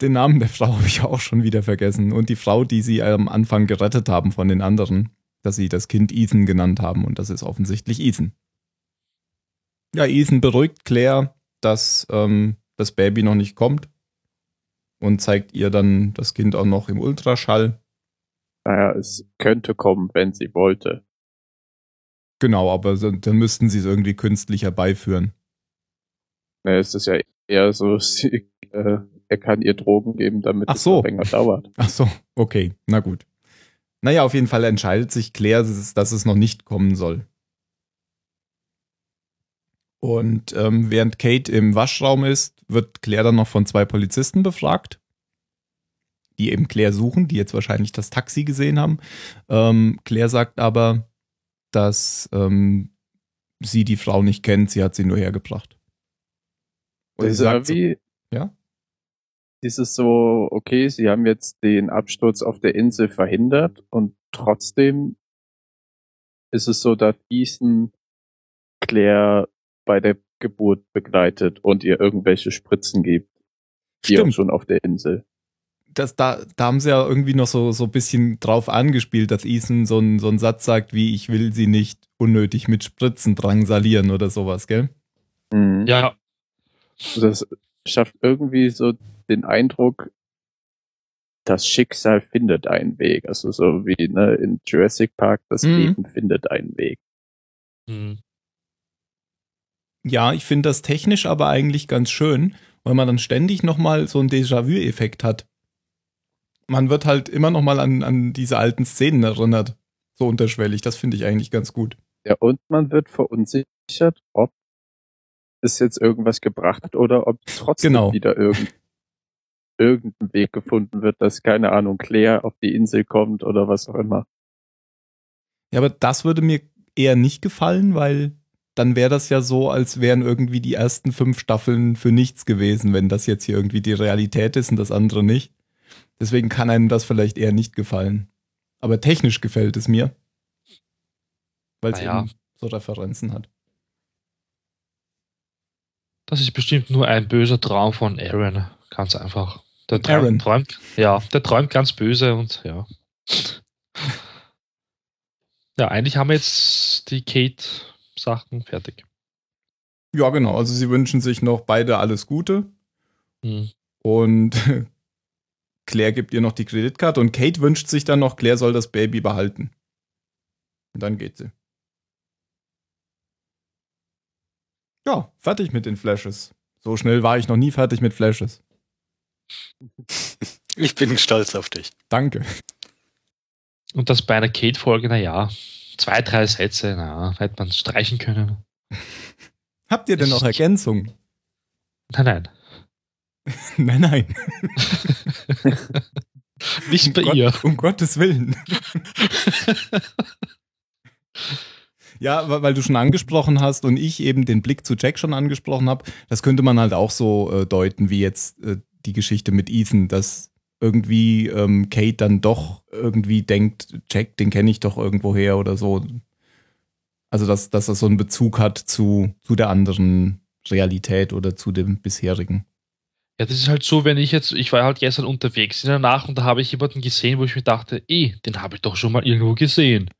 den 0.00 0.12
Namen 0.12 0.38
der 0.38 0.48
Frau 0.48 0.66
habe 0.76 0.86
ich 0.86 1.02
auch 1.02 1.20
schon 1.20 1.42
wieder 1.42 1.62
vergessen. 1.62 2.12
Und 2.12 2.28
die 2.28 2.36
Frau, 2.36 2.64
die 2.64 2.82
sie 2.82 3.02
am 3.02 3.28
Anfang 3.28 3.66
gerettet 3.66 4.08
haben 4.08 4.32
von 4.32 4.48
den 4.48 4.62
anderen, 4.62 5.10
dass 5.42 5.56
sie 5.56 5.68
das 5.68 5.88
Kind 5.88 6.12
Ethan 6.12 6.46
genannt 6.46 6.80
haben. 6.80 7.04
Und 7.04 7.18
das 7.18 7.30
ist 7.30 7.42
offensichtlich 7.42 8.00
Ethan. 8.00 8.32
Ja, 9.94 10.06
Ethan 10.06 10.40
beruhigt 10.40 10.84
Claire, 10.84 11.34
dass 11.60 12.06
ähm, 12.10 12.56
das 12.76 12.92
Baby 12.92 13.22
noch 13.22 13.34
nicht 13.34 13.56
kommt. 13.56 13.88
Und 15.00 15.20
zeigt 15.20 15.54
ihr 15.54 15.70
dann 15.70 16.12
das 16.12 16.34
Kind 16.34 16.54
auch 16.54 16.66
noch 16.66 16.90
im 16.90 17.00
Ultraschall. 17.00 17.80
Naja, 18.64 18.92
es 18.92 19.26
könnte 19.38 19.74
kommen, 19.74 20.10
wenn 20.12 20.34
sie 20.34 20.52
wollte. 20.54 21.06
Genau, 22.40 22.70
aber 22.70 22.96
dann 22.96 23.36
müssten 23.36 23.68
sie 23.68 23.78
es 23.78 23.84
irgendwie 23.84 24.14
künstlich 24.14 24.62
herbeiführen. 24.62 25.32
Ne, 26.64 26.78
es 26.78 26.94
ist 26.94 27.06
ja 27.06 27.20
eher 27.46 27.72
so, 27.72 27.98
sie, 28.00 28.50
äh, 28.72 28.98
er 29.28 29.38
kann 29.38 29.62
ihr 29.62 29.74
Drogen 29.74 30.16
geben, 30.16 30.42
damit 30.42 30.68
Ach 30.68 30.74
es 30.74 30.82
so. 30.82 30.96
noch 30.96 31.04
länger 31.04 31.24
dauert. 31.24 31.70
Ach 31.76 31.88
so, 31.88 32.08
okay, 32.34 32.72
na 32.86 33.00
gut. 33.00 33.26
Naja, 34.02 34.24
auf 34.24 34.32
jeden 34.34 34.46
Fall 34.46 34.64
entscheidet 34.64 35.12
sich 35.12 35.34
Claire, 35.34 35.60
dass 35.62 35.68
es, 35.70 35.94
dass 35.94 36.12
es 36.12 36.24
noch 36.24 36.34
nicht 36.34 36.64
kommen 36.64 36.96
soll. 36.96 37.26
Und 40.02 40.54
ähm, 40.56 40.90
während 40.90 41.18
Kate 41.18 41.52
im 41.52 41.74
Waschraum 41.74 42.24
ist, 42.24 42.56
wird 42.68 43.02
Claire 43.02 43.24
dann 43.24 43.34
noch 43.34 43.46
von 43.48 43.66
zwei 43.66 43.84
Polizisten 43.84 44.42
befragt, 44.42 44.98
die 46.38 46.50
eben 46.50 46.68
Claire 46.68 46.94
suchen, 46.94 47.28
die 47.28 47.36
jetzt 47.36 47.52
wahrscheinlich 47.52 47.92
das 47.92 48.08
Taxi 48.08 48.44
gesehen 48.44 48.78
haben. 48.80 48.98
Ähm, 49.50 50.00
Claire 50.04 50.30
sagt 50.30 50.58
aber, 50.58 51.09
dass 51.72 52.28
ähm, 52.32 52.96
sie 53.62 53.84
die 53.84 53.96
Frau 53.96 54.22
nicht 54.22 54.42
kennt, 54.42 54.70
sie 54.70 54.82
hat 54.82 54.94
sie 54.94 55.04
nur 55.04 55.18
hergebracht. 55.18 55.78
Und 57.18 57.26
Das 57.28 57.36
sagt 57.38 57.66
so- 57.66 57.74
irgendwie, 57.74 58.00
Ja? 58.32 58.56
dieses 59.62 59.94
so, 59.94 60.48
okay, 60.50 60.88
sie 60.88 61.08
haben 61.08 61.26
jetzt 61.26 61.62
den 61.62 61.90
Absturz 61.90 62.42
auf 62.42 62.60
der 62.60 62.74
Insel 62.74 63.08
verhindert 63.08 63.84
und 63.90 64.16
trotzdem 64.32 65.16
ist 66.52 66.66
es 66.66 66.80
so, 66.80 66.94
dass 66.96 67.16
Ethan 67.30 67.92
Claire 68.82 69.48
bei 69.86 70.00
der 70.00 70.16
Geburt 70.40 70.84
begleitet 70.94 71.62
und 71.62 71.84
ihr 71.84 72.00
irgendwelche 72.00 72.50
Spritzen 72.50 73.02
gibt. 73.02 73.28
Hier 74.04 74.20
auch 74.20 74.22
Stimmt. 74.22 74.34
schon 74.34 74.50
auf 74.50 74.64
der 74.64 74.82
Insel. 74.82 75.26
Das, 75.94 76.16
da, 76.16 76.40
da 76.56 76.64
haben 76.66 76.80
sie 76.80 76.90
ja 76.90 77.06
irgendwie 77.06 77.34
noch 77.34 77.46
so, 77.46 77.72
so 77.72 77.84
ein 77.84 77.90
bisschen 77.90 78.38
drauf 78.40 78.68
angespielt, 78.68 79.30
dass 79.30 79.44
Ethan 79.44 79.86
so 79.86 79.98
einen 79.98 80.18
so 80.18 80.28
einen 80.28 80.38
Satz 80.38 80.64
sagt 80.64 80.92
wie, 80.92 81.14
ich 81.14 81.28
will 81.28 81.52
sie 81.52 81.66
nicht 81.66 82.08
unnötig 82.18 82.68
mit 82.68 82.84
Spritzen 82.84 83.34
drangsalieren 83.34 84.10
oder 84.10 84.30
sowas, 84.30 84.66
gell? 84.66 84.90
Mhm. 85.52 85.86
Ja, 85.86 86.16
Das 87.16 87.46
schafft 87.86 88.14
irgendwie 88.22 88.70
so 88.70 88.92
den 89.28 89.44
Eindruck, 89.44 90.10
das 91.44 91.66
Schicksal 91.66 92.20
findet 92.20 92.66
einen 92.66 92.98
Weg. 92.98 93.26
Also 93.26 93.50
so 93.50 93.86
wie 93.86 94.08
ne, 94.08 94.34
in 94.34 94.60
Jurassic 94.66 95.16
Park, 95.16 95.40
das 95.48 95.62
Mhm. 95.62 95.76
Leben 95.76 96.04
findet 96.04 96.50
einen 96.50 96.76
Weg. 96.76 96.98
hm. 97.88 98.18
Ja, 100.02 100.32
ich 100.32 100.44
finde 100.44 100.68
das 100.68 100.82
technisch 100.82 101.26
aber 101.26 101.48
eigentlich 101.48 101.86
ganz 101.88 102.10
schön, 102.10 102.54
weil 102.84 102.94
man 102.94 103.06
dann 103.06 103.18
ständig 103.18 103.62
nochmal 103.62 104.08
so 104.08 104.18
einen 104.18 104.30
Déjà-vu-Effekt 104.30 105.24
hat. 105.24 105.46
Man 106.70 106.88
wird 106.88 107.04
halt 107.04 107.28
immer 107.28 107.50
nochmal 107.50 107.80
an, 107.80 108.04
an 108.04 108.32
diese 108.32 108.56
alten 108.56 108.84
Szenen 108.84 109.24
erinnert. 109.24 109.76
So 110.14 110.28
unterschwellig. 110.28 110.82
Das 110.82 110.94
finde 110.96 111.16
ich 111.16 111.24
eigentlich 111.24 111.50
ganz 111.50 111.72
gut. 111.72 111.96
Ja, 112.24 112.36
und 112.38 112.60
man 112.68 112.92
wird 112.92 113.08
verunsichert, 113.08 114.22
ob 114.32 114.52
es 115.62 115.80
jetzt 115.80 116.00
irgendwas 116.00 116.40
gebracht 116.40 116.84
hat 116.84 116.94
oder 116.94 117.26
ob 117.26 117.40
trotzdem 117.46 117.94
Genau. 117.94 118.12
wieder 118.12 118.36
irgend, 118.36 118.72
irgendein 119.78 120.32
Weg 120.32 120.52
gefunden 120.52 121.02
wird, 121.02 121.20
dass, 121.20 121.42
keine 121.42 121.72
Ahnung, 121.72 121.98
Claire 121.98 122.44
auf 122.44 122.54
die 122.62 122.72
Insel 122.74 123.04
kommt 123.04 123.42
oder 123.42 123.66
was 123.66 123.88
auch 123.88 123.96
immer. 123.96 124.26
Ja, 125.72 125.80
aber 125.80 125.90
das 125.90 126.24
würde 126.24 126.40
mir 126.42 126.60
eher 126.94 127.16
nicht 127.16 127.42
gefallen, 127.42 127.94
weil 127.94 128.36
dann 128.76 128.94
wäre 128.94 129.10
das 129.10 129.28
ja 129.28 129.40
so, 129.40 129.70
als 129.70 130.00
wären 130.00 130.22
irgendwie 130.22 130.60
die 130.60 130.74
ersten 130.74 131.10
fünf 131.10 131.40
Staffeln 131.40 131.96
für 131.96 132.12
nichts 132.12 132.46
gewesen, 132.46 132.92
wenn 132.92 133.08
das 133.08 133.26
jetzt 133.26 133.44
hier 133.44 133.56
irgendwie 133.56 133.80
die 133.80 133.92
Realität 133.92 134.54
ist 134.56 134.70
und 134.70 134.76
das 134.76 134.92
andere 134.92 135.24
nicht. 135.24 135.52
Deswegen 136.20 136.48
kann 136.50 136.70
einem 136.70 136.88
das 136.88 137.04
vielleicht 137.04 137.38
eher 137.38 137.52
nicht 137.52 137.74
gefallen. 137.74 138.30
Aber 138.80 139.00
technisch 139.00 139.40
gefällt 139.40 139.76
es 139.76 139.88
mir. 139.88 140.14
Weil 141.80 141.92
es 141.94 141.98
Naja. 142.00 142.20
eben 142.20 142.30
so 142.56 142.66
Referenzen 142.66 143.32
hat. 143.32 143.48
Das 146.26 146.40
ist 146.40 146.52
bestimmt 146.52 146.90
nur 146.90 147.08
ein 147.08 147.26
böser 147.26 147.60
Traum 147.60 147.92
von 147.92 148.20
Aaron. 148.20 148.66
Ganz 148.90 149.16
einfach. 149.16 149.64
Der 149.88 149.98
Aaron. 150.08 150.38
träumt, 150.38 150.70
träumt, 150.72 150.80
ja, 150.96 151.18
der 151.32 151.42
träumt 151.42 151.70
ganz 151.70 151.92
böse 151.92 152.34
und 152.34 152.62
ja. 152.64 152.86
Ja, 155.78 155.88
eigentlich 155.88 156.16
haben 156.16 156.28
wir 156.28 156.36
jetzt 156.36 157.10
die 157.10 157.24
Kate-Sachen 157.24 158.62
fertig. 158.62 159.04
Ja, 160.14 160.28
genau. 160.30 160.56
Also 160.56 160.74
sie 160.74 160.90
wünschen 160.90 161.20
sich 161.20 161.40
noch 161.42 161.62
beide 161.62 161.98
alles 161.98 162.26
Gute. 162.26 162.66
Hm. 163.42 163.70
Und 164.02 164.56
Claire 165.90 166.12
gibt 166.12 166.32
ihr 166.32 166.40
noch 166.40 166.52
die 166.52 166.64
Kreditkarte 166.64 167.20
und 167.20 167.32
Kate 167.32 167.60
wünscht 167.60 167.88
sich 167.88 168.04
dann 168.04 168.20
noch, 168.20 168.36
Claire 168.36 168.56
soll 168.56 168.72
das 168.72 168.92
Baby 168.92 169.20
behalten. 169.20 169.72
Und 170.94 171.02
dann 171.02 171.18
geht 171.18 171.36
sie. 171.36 171.50
Ja, 175.04 175.32
fertig 175.38 175.72
mit 175.72 175.86
den 175.86 175.96
Flashes. 175.96 176.54
So 176.78 176.96
schnell 176.96 177.24
war 177.24 177.38
ich 177.38 177.48
noch 177.48 177.56
nie 177.56 177.72
fertig 177.72 178.00
mit 178.00 178.14
Flashes. 178.14 178.62
Ich 180.76 180.94
bin 180.94 181.18
stolz 181.18 181.56
auf 181.56 181.68
dich. 181.68 181.90
Danke. 182.08 182.46
Und 183.92 184.08
das 184.08 184.22
bei 184.22 184.36
einer 184.36 184.48
Kate-Folge, 184.48 185.08
naja, 185.08 185.50
zwei, 185.98 186.22
drei 186.22 186.46
Sätze, 186.46 186.94
naja, 186.94 187.34
hätte 187.38 187.56
man 187.58 187.72
streichen 187.72 188.18
können. 188.18 188.64
Habt 189.90 190.08
ihr 190.08 190.16
denn 190.16 190.28
noch 190.28 190.44
Ergänzungen? 190.44 191.12
Nein, 192.12 192.24
nein. 192.24 192.48
nein, 193.76 194.00
nein. 194.00 194.26
Nicht 196.90 197.14
bei 197.14 197.24
um 197.24 197.36
ihr. 197.36 197.50
Gott, 197.50 197.64
um 197.64 197.76
Gottes 197.76 198.18
Willen. 198.18 198.56
Ja, 202.22 202.62
weil 202.62 202.74
du 202.74 202.82
schon 202.82 202.96
angesprochen 202.96 203.62
hast 203.62 203.86
und 203.86 203.96
ich 203.96 204.20
eben 204.20 204.44
den 204.44 204.60
Blick 204.60 204.84
zu 204.84 204.94
Jack 204.94 205.18
schon 205.18 205.32
angesprochen 205.32 205.88
habe, 205.88 206.04
das 206.28 206.42
könnte 206.42 206.62
man 206.62 206.78
halt 206.78 206.92
auch 206.92 207.10
so 207.10 207.50
äh, 207.50 207.64
deuten, 207.64 208.10
wie 208.10 208.20
jetzt 208.20 208.62
äh, 208.62 208.76
die 209.06 209.14
Geschichte 209.14 209.52
mit 209.52 209.70
Ethan, 209.70 210.06
dass 210.06 210.50
irgendwie 210.80 211.46
ähm, 211.46 211.88
Kate 211.88 212.16
dann 212.16 212.42
doch 212.42 212.82
irgendwie 212.92 213.40
denkt, 213.42 213.98
Jack, 214.10 214.36
den 214.36 214.50
kenne 214.50 214.70
ich 214.70 214.80
doch 214.80 214.98
irgendwoher 214.98 215.56
oder 215.56 215.78
so. 215.78 216.04
Also, 217.30 217.46
dass, 217.46 217.70
dass 217.70 217.86
das 217.86 218.00
so 218.00 218.06
einen 218.06 218.18
Bezug 218.18 218.58
hat 218.58 218.76
zu, 218.76 219.34
zu 219.40 219.56
der 219.56 219.70
anderen 219.70 220.40
Realität 220.68 221.32
oder 221.32 221.56
zu 221.56 221.72
dem 221.72 222.02
bisherigen. 222.02 222.66
Ja, 223.40 223.46
das 223.46 223.56
ist 223.56 223.68
halt 223.68 223.82
so, 223.82 224.04
wenn 224.04 224.18
ich 224.18 224.32
jetzt, 224.32 224.52
ich 224.52 224.70
war 224.70 224.84
halt 224.84 224.98
gestern 224.98 225.24
unterwegs 225.24 225.82
in 225.82 225.88
der 225.88 225.98
Nacht 225.98 226.28
und 226.28 226.36
da 226.36 226.44
habe 226.44 226.60
ich 226.60 226.72
jemanden 226.72 227.00
gesehen, 227.00 227.38
wo 227.38 227.44
ich 227.44 227.56
mir 227.56 227.62
dachte, 227.62 228.02
eh, 228.06 228.34
den 228.44 228.60
habe 228.60 228.76
ich 228.76 228.82
doch 228.82 228.96
schon 228.96 229.12
mal 229.12 229.26
irgendwo 229.26 229.54
gesehen. 229.54 230.10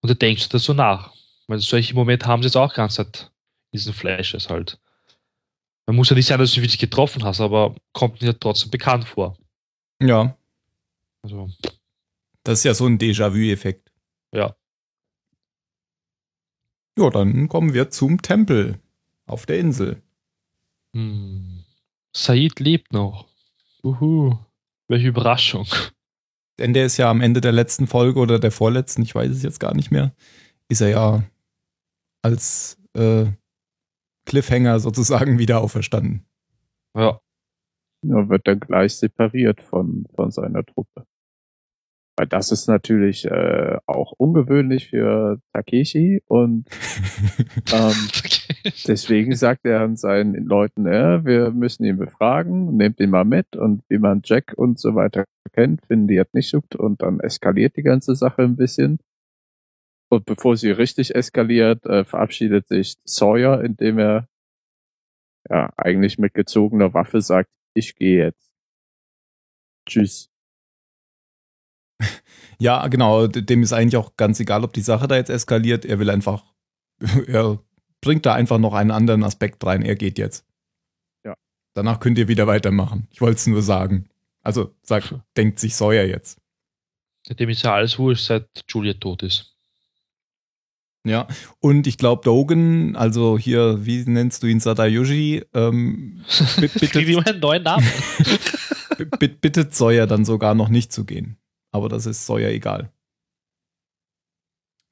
Und 0.00 0.08
da 0.08 0.14
denkst 0.14 0.44
du 0.44 0.52
das 0.52 0.64
so 0.64 0.72
nach. 0.72 1.12
Weil 1.48 1.58
solche 1.58 1.92
Momente 1.92 2.24
haben 2.24 2.42
sie 2.42 2.46
jetzt 2.46 2.56
auch 2.56 2.72
ganz 2.72 2.94
Zeit, 2.94 3.30
diesen 3.74 3.92
Flashes 3.92 4.48
halt. 4.48 4.80
Man 5.84 5.96
muss 5.96 6.08
ja 6.08 6.16
nicht 6.16 6.24
sein, 6.24 6.38
dass 6.38 6.52
du 6.52 6.60
ihn 6.60 6.62
wirklich 6.62 6.78
getroffen 6.78 7.24
hast, 7.24 7.42
aber 7.42 7.74
kommt 7.92 8.22
mir 8.22 8.28
ja 8.28 8.32
trotzdem 8.32 8.70
bekannt 8.70 9.04
vor. 9.04 9.36
Ja, 10.00 10.34
Also, 11.20 11.50
das 12.42 12.60
ist 12.60 12.64
ja 12.64 12.72
so 12.72 12.86
ein 12.86 12.96
Déjà-vu-Effekt. 12.96 13.92
ja. 14.32 14.56
Ja, 16.96 17.10
dann 17.10 17.48
kommen 17.48 17.74
wir 17.74 17.90
zum 17.90 18.22
Tempel 18.22 18.78
auf 19.26 19.44
der 19.44 19.58
Insel. 19.58 20.00
Hm. 20.94 21.61
Said 22.14 22.60
lebt 22.60 22.92
noch. 22.92 23.26
Uhu. 23.82 24.36
Welche 24.88 25.08
Überraschung. 25.08 25.66
Denn 26.58 26.74
der 26.74 26.86
ist 26.86 26.98
ja 26.98 27.10
am 27.10 27.20
Ende 27.20 27.40
der 27.40 27.52
letzten 27.52 27.86
Folge 27.86 28.20
oder 28.20 28.38
der 28.38 28.52
vorletzten, 28.52 29.02
ich 29.02 29.14
weiß 29.14 29.30
es 29.30 29.42
jetzt 29.42 29.58
gar 29.58 29.74
nicht 29.74 29.90
mehr, 29.90 30.14
ist 30.68 30.82
er 30.82 30.90
ja 30.90 31.22
als 32.22 32.78
äh, 32.94 33.26
Cliffhanger 34.26 34.78
sozusagen 34.80 35.38
wieder 35.38 35.60
auferstanden. 35.60 36.26
Ja. 36.96 37.20
Ja, 38.04 38.28
wird 38.28 38.46
dann 38.46 38.60
gleich 38.60 38.96
separiert 38.96 39.62
von, 39.62 40.06
von 40.14 40.30
seiner 40.30 40.64
Truppe. 40.64 41.06
Weil 42.16 42.26
das 42.26 42.52
ist 42.52 42.66
natürlich 42.68 43.24
äh, 43.24 43.78
auch 43.86 44.12
ungewöhnlich 44.12 44.90
für 44.90 45.40
Takeshi 45.54 46.22
und 46.26 46.68
ähm, 47.72 47.94
deswegen 48.86 49.34
sagt 49.34 49.64
er 49.64 49.80
an 49.80 49.96
seinen 49.96 50.44
Leuten, 50.44 50.86
ja, 50.86 51.24
wir 51.24 51.50
müssen 51.52 51.84
ihn 51.84 51.96
befragen, 51.96 52.76
nehmt 52.76 53.00
ihn 53.00 53.10
mal 53.10 53.24
mit 53.24 53.56
und 53.56 53.82
wie 53.88 53.98
man 53.98 54.20
Jack 54.24 54.52
und 54.56 54.78
so 54.78 54.94
weiter 54.94 55.24
kennt, 55.52 55.86
finden 55.86 56.08
die 56.08 56.14
jetzt 56.14 56.34
nicht 56.34 56.52
gut 56.52 56.76
und 56.76 57.00
dann 57.00 57.20
eskaliert 57.20 57.76
die 57.76 57.82
ganze 57.82 58.14
Sache 58.14 58.42
ein 58.42 58.56
bisschen. 58.56 58.98
Und 60.10 60.26
bevor 60.26 60.58
sie 60.58 60.70
richtig 60.70 61.14
eskaliert, 61.14 61.86
äh, 61.86 62.04
verabschiedet 62.04 62.68
sich 62.68 62.96
Sawyer, 63.04 63.64
indem 63.64 63.98
er 63.98 64.28
ja 65.48 65.72
eigentlich 65.78 66.18
mit 66.18 66.34
gezogener 66.34 66.92
Waffe 66.92 67.22
sagt, 67.22 67.48
ich 67.74 67.94
gehe 67.96 68.26
jetzt. 68.26 68.52
Tschüss. 69.88 70.31
Ja, 72.58 72.86
genau. 72.86 73.26
Dem 73.26 73.64
ist 73.64 73.72
eigentlich 73.72 73.96
auch 73.96 74.16
ganz 74.16 74.38
egal, 74.38 74.62
ob 74.62 74.72
die 74.72 74.82
Sache 74.82 75.08
da 75.08 75.16
jetzt 75.16 75.30
eskaliert. 75.30 75.84
Er 75.84 75.98
will 75.98 76.10
einfach, 76.10 76.44
er 77.26 77.58
bringt 78.00 78.24
da 78.24 78.34
einfach 78.34 78.58
noch 78.58 78.72
einen 78.74 78.92
anderen 78.92 79.24
Aspekt 79.24 79.64
rein. 79.66 79.82
Er 79.82 79.96
geht 79.96 80.16
jetzt. 80.16 80.44
Ja. 81.24 81.34
Danach 81.74 81.98
könnt 81.98 82.18
ihr 82.18 82.28
wieder 82.28 82.46
weitermachen. 82.46 83.08
Ich 83.10 83.20
wollte 83.20 83.38
es 83.38 83.46
nur 83.48 83.62
sagen. 83.62 84.08
Also, 84.42 84.72
sagt, 84.82 85.12
denkt 85.36 85.58
sich 85.58 85.74
Sawyer 85.74 86.04
jetzt. 86.04 86.38
Dem 87.28 87.48
ist 87.48 87.62
ja 87.62 87.74
alles 87.74 87.98
wurscht, 87.98 88.26
seit 88.26 88.48
Julia 88.68 88.92
tot 88.94 89.24
ist. 89.24 89.56
Ja. 91.04 91.26
Und 91.58 91.88
ich 91.88 91.98
glaube, 91.98 92.22
Dogen, 92.22 92.94
also 92.94 93.36
hier, 93.38 93.84
wie 93.84 94.04
nennst 94.04 94.42
du 94.42 94.46
ihn, 94.46 94.60
Sadayoshi, 94.60 95.44
ähm, 95.52 96.22
Bitte- 96.60 97.00
Ich 97.00 97.26
einen 97.26 97.40
neuen 97.40 97.64
Namen. 97.64 97.86
bittet 99.18 99.74
Sawyer 99.74 100.06
dann 100.06 100.24
sogar 100.24 100.54
noch 100.54 100.68
nicht 100.68 100.92
zu 100.92 101.04
gehen. 101.04 101.38
Aber 101.72 101.88
das 101.88 102.06
ist 102.06 102.26
Sawyer 102.26 102.50
egal. 102.50 102.92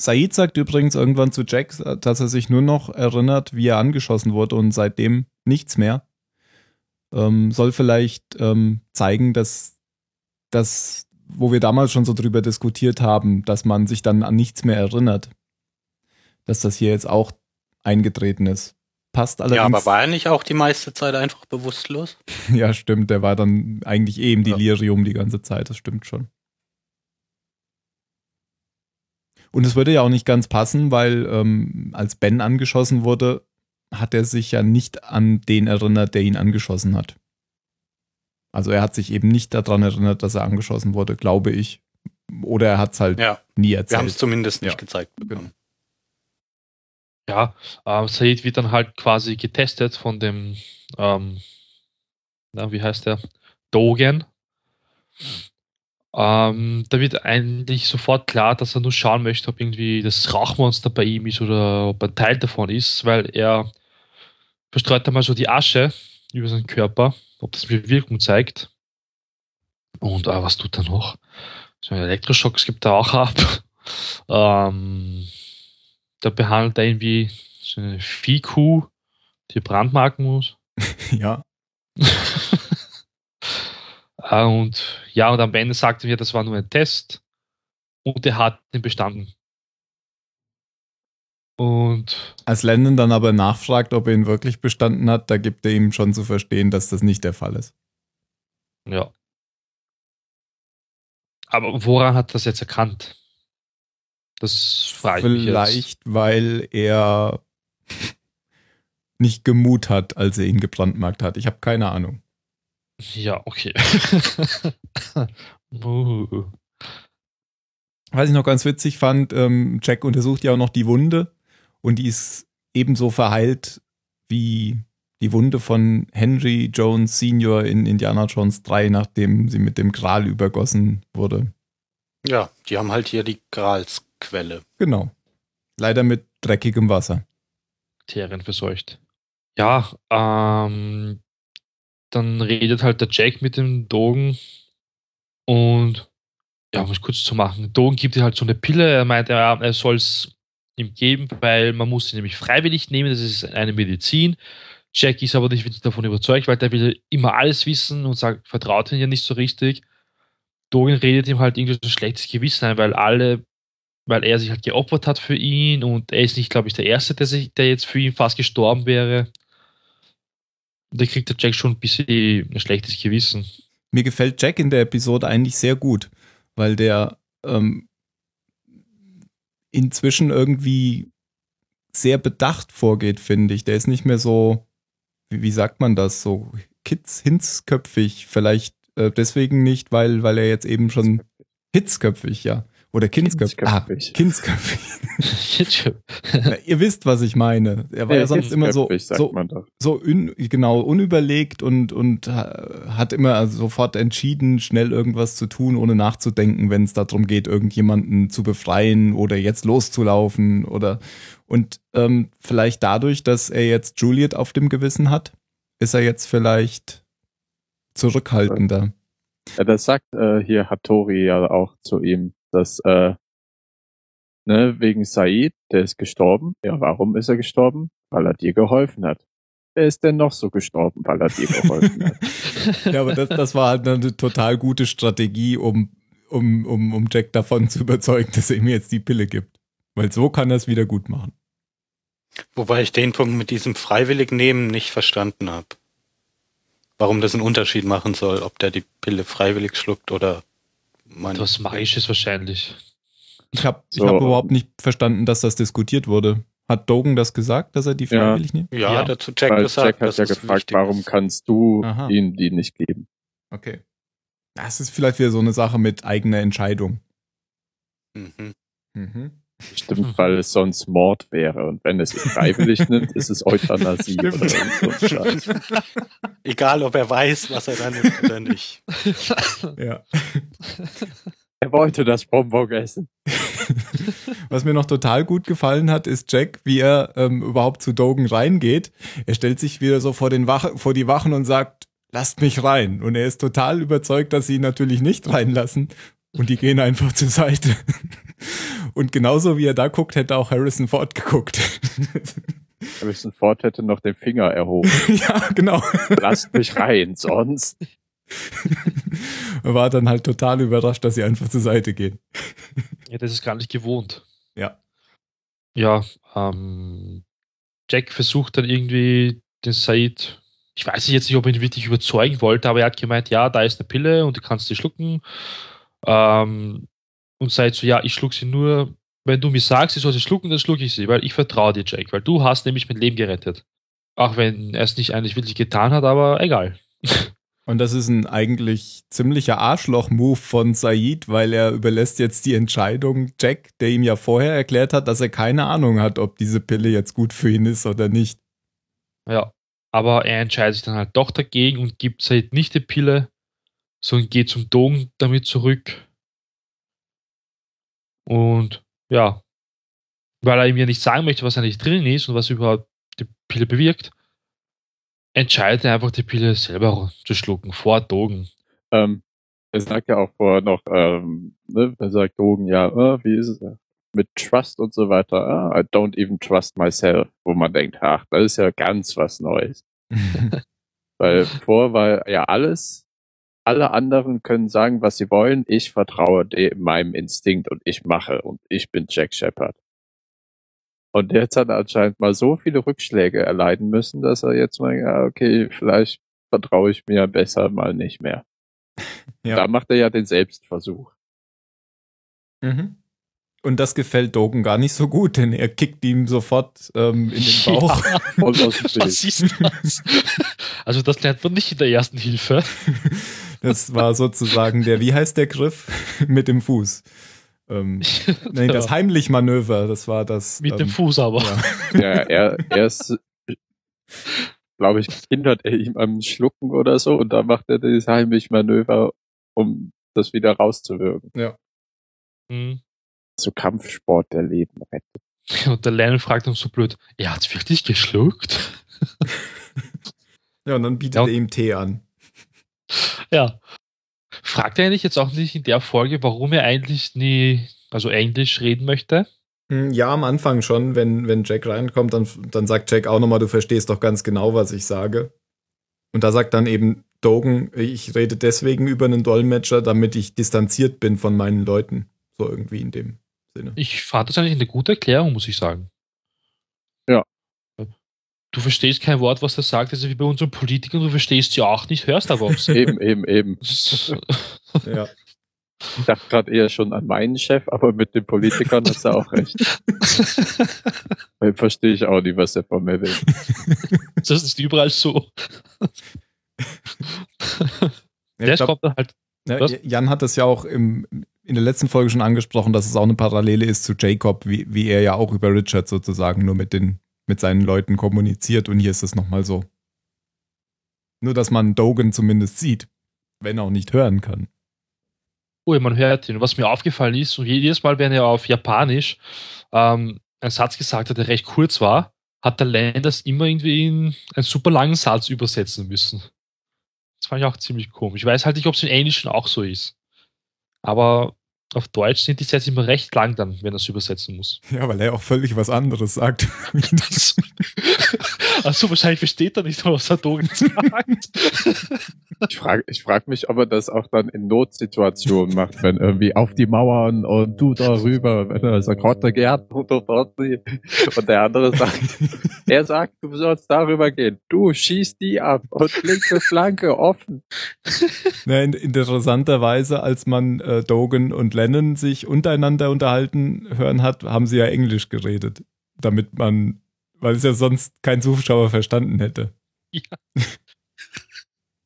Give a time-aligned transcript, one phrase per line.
[0.01, 4.33] Said sagt übrigens irgendwann zu Jack, dass er sich nur noch erinnert, wie er angeschossen
[4.33, 6.07] wurde und seitdem nichts mehr.
[7.13, 9.77] Ähm, soll vielleicht ähm, zeigen, dass
[10.51, 14.65] das, wo wir damals schon so drüber diskutiert haben, dass man sich dann an nichts
[14.65, 15.29] mehr erinnert,
[16.47, 17.33] dass das hier jetzt auch
[17.83, 18.77] eingetreten ist.
[19.13, 19.57] Passt allerdings.
[19.57, 22.17] Ja, aber war er nicht auch die meiste Zeit einfach bewusstlos?
[22.55, 23.11] Ja, stimmt.
[23.11, 24.57] Der war dann eigentlich eh im Ja.
[24.57, 25.69] Delirium die ganze Zeit.
[25.69, 26.29] Das stimmt schon.
[29.53, 33.45] Und es würde ja auch nicht ganz passen, weil ähm, als Ben angeschossen wurde,
[33.93, 37.17] hat er sich ja nicht an den erinnert, der ihn angeschossen hat.
[38.53, 41.83] Also er hat sich eben nicht daran erinnert, dass er angeschossen wurde, glaube ich.
[42.43, 44.19] Oder er hat es halt Ja, nie wir haben es erzählt.
[44.19, 45.53] zumindest nicht Ja, gezeigt bekommen.
[47.29, 47.55] Ja,
[47.87, 50.57] ähm, Said wird dann halt quasi getestet von dem,
[50.99, 51.41] ähm,
[52.53, 53.21] na, wie heißt der?
[53.71, 54.25] Dogen.
[56.15, 60.91] Ähm, da wird eigentlich sofort klar, dass er nur schauen möchte, ob irgendwie das Rauchmonster
[60.91, 63.71] bei ihm ist oder ob er Teil davon ist, weil er
[64.73, 65.93] verstreut einmal so die Asche
[66.33, 68.71] über seinen Körper, ob das mir Wirkung zeigt.
[70.01, 71.17] Und äh, was tut er noch?
[71.81, 73.35] So einen Elektroschocks gibt er auch ab.
[74.29, 75.29] ähm,
[76.21, 78.87] da behandelt er irgendwie so eine Viehkuh,
[79.53, 80.57] die brandmarken muss.
[81.13, 81.43] ja,
[81.99, 82.05] Ah,
[84.31, 87.23] und ja, und am Ende sagte er, das war nur ein Test
[88.05, 89.35] und er hat ihn bestanden.
[91.59, 95.73] Und als Landon dann aber nachfragt, ob er ihn wirklich bestanden hat, da gibt er
[95.73, 97.75] ihm schon zu verstehen, dass das nicht der Fall ist.
[98.89, 99.13] ja.
[101.49, 103.21] Aber woran hat er das jetzt erkannt?
[104.39, 105.43] Das frage ich mich.
[105.43, 107.45] Vielleicht, weil er
[109.19, 111.37] nicht gemut hat, als er ihn gebrandmarkt hat.
[111.37, 112.23] Ich habe keine Ahnung.
[113.15, 113.73] Ja, okay.
[115.73, 116.47] Uh.
[118.11, 121.33] Was ich noch ganz witzig fand, ähm, Jack untersucht ja auch noch die Wunde
[121.81, 123.81] und die ist ebenso verheilt
[124.29, 124.83] wie
[125.23, 130.27] die Wunde von Henry Jones Senior in Indiana Jones 3, nachdem sie mit dem Gral
[130.27, 131.53] übergossen wurde.
[132.27, 134.63] Ja, die haben halt hier die Gralsquelle.
[134.79, 135.11] Genau.
[135.79, 137.25] Leider mit dreckigem Wasser.
[138.07, 139.01] Terien verseucht.
[139.57, 141.21] Ja, ähm,
[142.11, 144.39] dann redet halt der Jack mit dem Dogen
[145.47, 146.09] und
[146.75, 149.29] ja, um es kurz zu machen, Dogen gibt ihm halt so eine Pille, er meint,
[149.29, 150.37] er, er soll es
[150.77, 154.37] ihm geben, weil man muss sie nämlich freiwillig nehmen, das ist eine Medizin.
[154.93, 158.49] Jack ist aber nicht wirklich davon überzeugt, weil der will immer alles wissen und sagt,
[158.49, 159.83] vertraut ihn ja nicht so richtig.
[160.71, 163.45] Dogen redet ihm halt irgendwie so ein schlechtes Gewissen ein, weil alle
[164.11, 166.87] weil er sich halt geopfert hat für ihn und er ist nicht, glaube ich, der
[166.87, 169.29] Erste, der, sich, der jetzt für ihn fast gestorben wäre.
[170.91, 173.47] Da kriegt der Jack schon ein bisschen ein schlechtes Gewissen.
[173.93, 176.11] Mir gefällt Jack in der Episode eigentlich sehr gut,
[176.57, 177.89] weil der ähm,
[179.73, 181.11] inzwischen irgendwie
[181.93, 183.65] sehr bedacht vorgeht, finde ich.
[183.65, 184.67] Der ist nicht mehr so,
[185.31, 186.53] wie, wie sagt man das, so
[186.85, 188.27] kitz, hinzköpfig.
[188.27, 191.23] Vielleicht äh, deswegen nicht, weil, weil er jetzt eben schon
[191.75, 192.65] hitzköpfig, ja.
[192.93, 193.67] Oder kindsköpfig.
[193.69, 194.81] Ah, Kindsköpfig.
[195.57, 196.01] kindsköpfig.
[196.45, 197.85] Na, ihr wisst, was ich meine.
[197.93, 202.97] Er war ja, sonst immer so, Kindsköpfig, so, so un, genau unüberlegt und und ha-
[202.97, 208.29] hat immer sofort entschieden, schnell irgendwas zu tun, ohne nachzudenken, wenn es darum geht, irgendjemanden
[208.29, 210.99] zu befreien oder jetzt loszulaufen oder
[211.47, 215.33] und ähm, vielleicht dadurch, dass er jetzt Juliet auf dem Gewissen hat,
[215.79, 217.05] ist er jetzt vielleicht
[217.95, 218.93] zurückhaltender.
[219.57, 223.15] Ja, das sagt äh, hier Hattori ja auch zu ihm, dass äh,
[224.45, 226.55] ne, wegen Said, der ist gestorben.
[226.65, 227.91] Ja, warum ist er gestorben?
[228.11, 229.25] Weil er dir geholfen hat.
[229.75, 232.17] Wer ist denn noch so gestorben, weil er dir geholfen hat?
[232.93, 235.91] ja, aber das, das war halt eine total gute Strategie, um,
[236.29, 239.61] um, um, um Jack davon zu überzeugen, dass er ihm jetzt die Pille gibt.
[239.95, 241.33] Weil so kann er es wieder gut machen.
[242.55, 245.67] Wobei ich den Punkt mit diesem freiwillig nehmen nicht verstanden habe.
[246.99, 250.43] Warum das einen Unterschied machen soll, ob der die Pille freiwillig schluckt oder
[251.11, 251.39] man.
[251.39, 252.75] Was Magisches wahrscheinlich.
[253.53, 254.05] Ich habe So.
[254.05, 256.45] ich hab überhaupt nicht verstanden, dass das diskutiert wurde.
[256.69, 258.11] Hat Dogan das gesagt, dass er die Ja.
[258.11, 258.73] freiwillig nimmt?
[258.73, 259.87] Ja, Ja, hat er zu Jack Weil gesagt.
[259.87, 261.07] Jack hat dass ja es gefragt, warum ist.
[261.07, 262.09] kannst du Aha.
[262.09, 263.09] ihm die nicht geben?
[263.53, 263.81] Okay.
[264.55, 267.01] Das ist vielleicht wieder so eine Sache mit eigener Entscheidung.
[268.17, 268.53] Mhm.
[268.95, 269.40] Mhm.
[269.75, 271.67] Stimmt, weil es sonst Mord wäre.
[271.67, 274.37] Und wenn es ihn freiwillig nimmt, ist es Euthanasie Stimmt.
[274.37, 275.49] oder so Scheiß.
[276.43, 278.83] Egal, ob er weiß, was er da nimmt oder nicht.
[279.79, 280.03] Ja.
[281.63, 283.09] Er wollte das Bonbon essen.
[284.49, 288.27] Was mir noch total gut gefallen hat, ist Jack, wie er ähm, überhaupt zu Dogan
[288.27, 288.93] reingeht.
[289.27, 292.63] Er stellt sich wieder so vor, den Wache, vor die Wachen und sagt, lasst mich
[292.63, 293.03] rein.
[293.03, 295.89] Und er ist total überzeugt, dass sie ihn natürlich nicht reinlassen.
[296.33, 297.77] Und die gehen einfach zur Seite.
[298.95, 301.61] Und genauso wie er da guckt, hätte auch Harrison Ford geguckt.
[303.01, 304.91] Harrison Ford hätte noch den Finger erhoben.
[305.09, 305.83] ja, genau.
[306.21, 307.77] Lasst mich rein, sonst.
[309.63, 312.19] Er war dann halt total überrascht, dass sie einfach zur Seite gehen.
[313.09, 314.25] Ja, das ist gar nicht gewohnt.
[314.55, 314.79] Ja.
[315.75, 317.25] Ja, ähm,
[317.91, 320.41] Jack versucht dann irgendwie den Said,
[320.75, 323.51] ich weiß jetzt nicht, ob er ihn wirklich überzeugen wollte, aber er hat gemeint, ja,
[323.51, 325.21] da ist eine Pille und du kannst sie schlucken.
[326.07, 326.89] Ähm,
[327.41, 330.21] und Said so, ja, ich schluck sie nur, wenn du mir sagst, ich soll sie
[330.21, 332.99] schlucken, dann schlucke ich sie, weil ich vertraue dir, Jack, weil du hast nämlich mein
[332.99, 333.65] Leben gerettet.
[334.17, 336.79] Auch wenn er es nicht eigentlich wirklich getan hat, aber egal.
[337.67, 343.33] Und das ist ein eigentlich ziemlicher Arschloch-Move von Said, weil er überlässt jetzt die Entscheidung
[343.41, 346.89] Jack, der ihm ja vorher erklärt hat, dass er keine Ahnung hat, ob diese Pille
[346.89, 348.41] jetzt gut für ihn ist oder nicht.
[349.29, 349.53] Ja,
[349.93, 353.29] aber er entscheidet sich dann halt doch dagegen und gibt Said nicht die Pille,
[354.05, 356.09] sondern geht zum Dogen damit zurück.
[358.25, 359.43] Und ja,
[360.43, 363.27] weil er ihm ja nicht sagen möchte, was eigentlich drin ist und was überhaupt die
[363.49, 364.11] Pille bewirkt,
[365.35, 368.49] entscheidet er einfach die Pille selber zu schlucken, vor Dogen.
[368.91, 369.23] Ähm,
[369.73, 373.49] er sagt ja auch vorher noch, ähm, ne, er sagt Dogen, ja, äh, wie ist
[373.49, 373.61] es
[374.13, 378.25] mit Trust und so weiter, ah, I don't even trust myself, wo man denkt, ach,
[378.31, 379.85] das ist ja ganz was Neues.
[381.19, 383.07] Weil vor war ja alles,
[383.65, 388.43] alle anderen können sagen, was sie wollen, ich vertraue dem, meinem Instinkt und ich mache
[388.43, 389.77] und ich bin Jack Shepard.
[391.13, 394.97] Und jetzt hat er anscheinend mal so viele Rückschläge erleiden müssen, dass er jetzt mal,
[394.97, 396.21] ja, okay, vielleicht
[396.51, 398.45] vertraue ich mir besser mal nicht mehr.
[399.43, 399.57] Ja.
[399.57, 401.13] Da macht er ja den Selbstversuch.
[402.61, 402.97] Mhm.
[403.63, 407.43] Und das gefällt Dogen gar nicht so gut, denn er kickt ihm sofort ähm, in
[407.43, 408.05] den Bauch.
[408.05, 410.03] Ja, was ist das?
[410.85, 412.63] Also das lernt man nicht in der ersten Hilfe.
[413.61, 415.89] Das war sozusagen der, wie heißt der Griff?
[416.27, 417.03] Mit dem Fuß.
[417.69, 418.01] Ähm,
[418.53, 418.91] nee, das Ja.
[418.93, 420.61] Heimlich-Manöver, das war das.
[420.61, 421.43] Mit ähm, dem Fuß aber.
[421.43, 422.01] Ja.
[422.01, 423.17] Ja, er, er ist,
[424.79, 428.49] glaube ich, hindert er ihm am Schlucken oder so und da macht er dieses heimliche
[428.51, 429.13] Manöver,
[429.55, 431.31] um das wieder rauszuwirken.
[432.51, 432.81] Mhm.
[433.39, 435.23] So Kampfsport, der Leben rettet.
[435.67, 438.85] Und der Lennon fragt uns so blöd, er hat's wirklich geschluckt?
[440.67, 441.23] ja, und dann bietet Ja.
[441.23, 442.03] er ihm Tee an.
[443.33, 443.61] Ja.
[444.43, 448.61] Fragt er eigentlich jetzt auch nicht in der Folge, warum er eigentlich nie, also Englisch
[448.61, 449.27] reden möchte?
[449.71, 453.39] Hm, Ja, am Anfang schon, wenn, wenn Jack reinkommt, dann, dann sagt Jack auch nochmal,
[453.39, 455.33] du verstehst doch ganz genau, was ich sage.
[456.13, 461.01] Und da sagt dann eben Dogen, ich rede deswegen über einen Dolmetscher, damit ich distanziert
[461.01, 462.09] bin von meinen Leuten.
[462.39, 463.19] So irgendwie in dem
[463.57, 463.73] Sinne.
[463.77, 465.91] Ich fand das eigentlich eine gute Erklärung, muss ich sagen.
[468.51, 468.57] Ja.
[468.57, 471.63] Du verstehst kein Wort, was er sagt, also wie bei unseren Politikern, du verstehst sie
[471.63, 472.73] auch nicht, hörst aber sie.
[472.73, 473.59] Eben, eben, eben.
[474.87, 475.09] Ja.
[475.99, 479.33] Ich dachte gerade eher schon an meinen Chef, aber mit den Politikern hat er auch
[479.33, 479.57] recht.
[481.39, 483.15] Weil verstehe ich auch nicht, was er von mir will.
[484.17, 485.27] das ist überall so.
[488.39, 489.15] Ich Das glaub, kommt halt.
[489.49, 489.75] Ja, Was?
[489.83, 491.07] Jan hat das ja auch im,
[491.45, 494.67] in der letzten Folge schon angesprochen, dass es auch eine Parallele ist zu Jacob, wie,
[494.69, 498.81] wie er ja auch über Richard sozusagen nur mit, den, mit seinen Leuten kommuniziert und
[498.81, 499.65] hier ist es nochmal so.
[501.23, 502.89] Nur, dass man Dogan zumindest sieht,
[503.41, 504.49] wenn auch nicht hören kann.
[505.65, 506.41] Oh, man hört ihn.
[506.41, 509.19] Was mir aufgefallen ist, und jedes Mal, wenn er auf Japanisch
[509.73, 512.13] ähm, einen Satz gesagt hat, der recht kurz war,
[512.43, 516.21] hat der Landers immer irgendwie in einen super langen Satz übersetzen müssen.
[517.21, 518.23] Das fand ich auch ziemlich komisch.
[518.23, 519.97] Ich weiß halt nicht, ob es im Englischen auch so ist.
[520.83, 521.37] Aber
[521.75, 524.61] auf Deutsch sind die Sätze immer recht lang dann, wenn er es übersetzen muss.
[524.71, 526.49] Ja, weil er auch völlig was anderes sagt.
[528.65, 531.31] Achso, wahrscheinlich versteht er nicht, was der Dogen sagt.
[532.49, 536.35] Ich frage ich frag mich, ob er das auch dann in Notsituationen macht, wenn irgendwie
[536.35, 541.77] auf die Mauern und du da rüber, wenn er sagt, Rotte Gerd, und der andere
[541.77, 542.01] sagt,
[542.67, 544.39] er sagt, du sollst darüber gehen.
[544.49, 547.43] Du schießt die ab und linke Flanke offen.
[548.47, 554.47] Ja, in- interessanterweise, als man äh, Dogan und Lennon sich untereinander unterhalten hören hat, haben
[554.47, 555.63] sie ja Englisch geredet.
[556.01, 556.81] Damit man,
[557.19, 559.53] weil es ja sonst kein Zuschauer verstanden hätte.
[559.93, 560.01] Ja,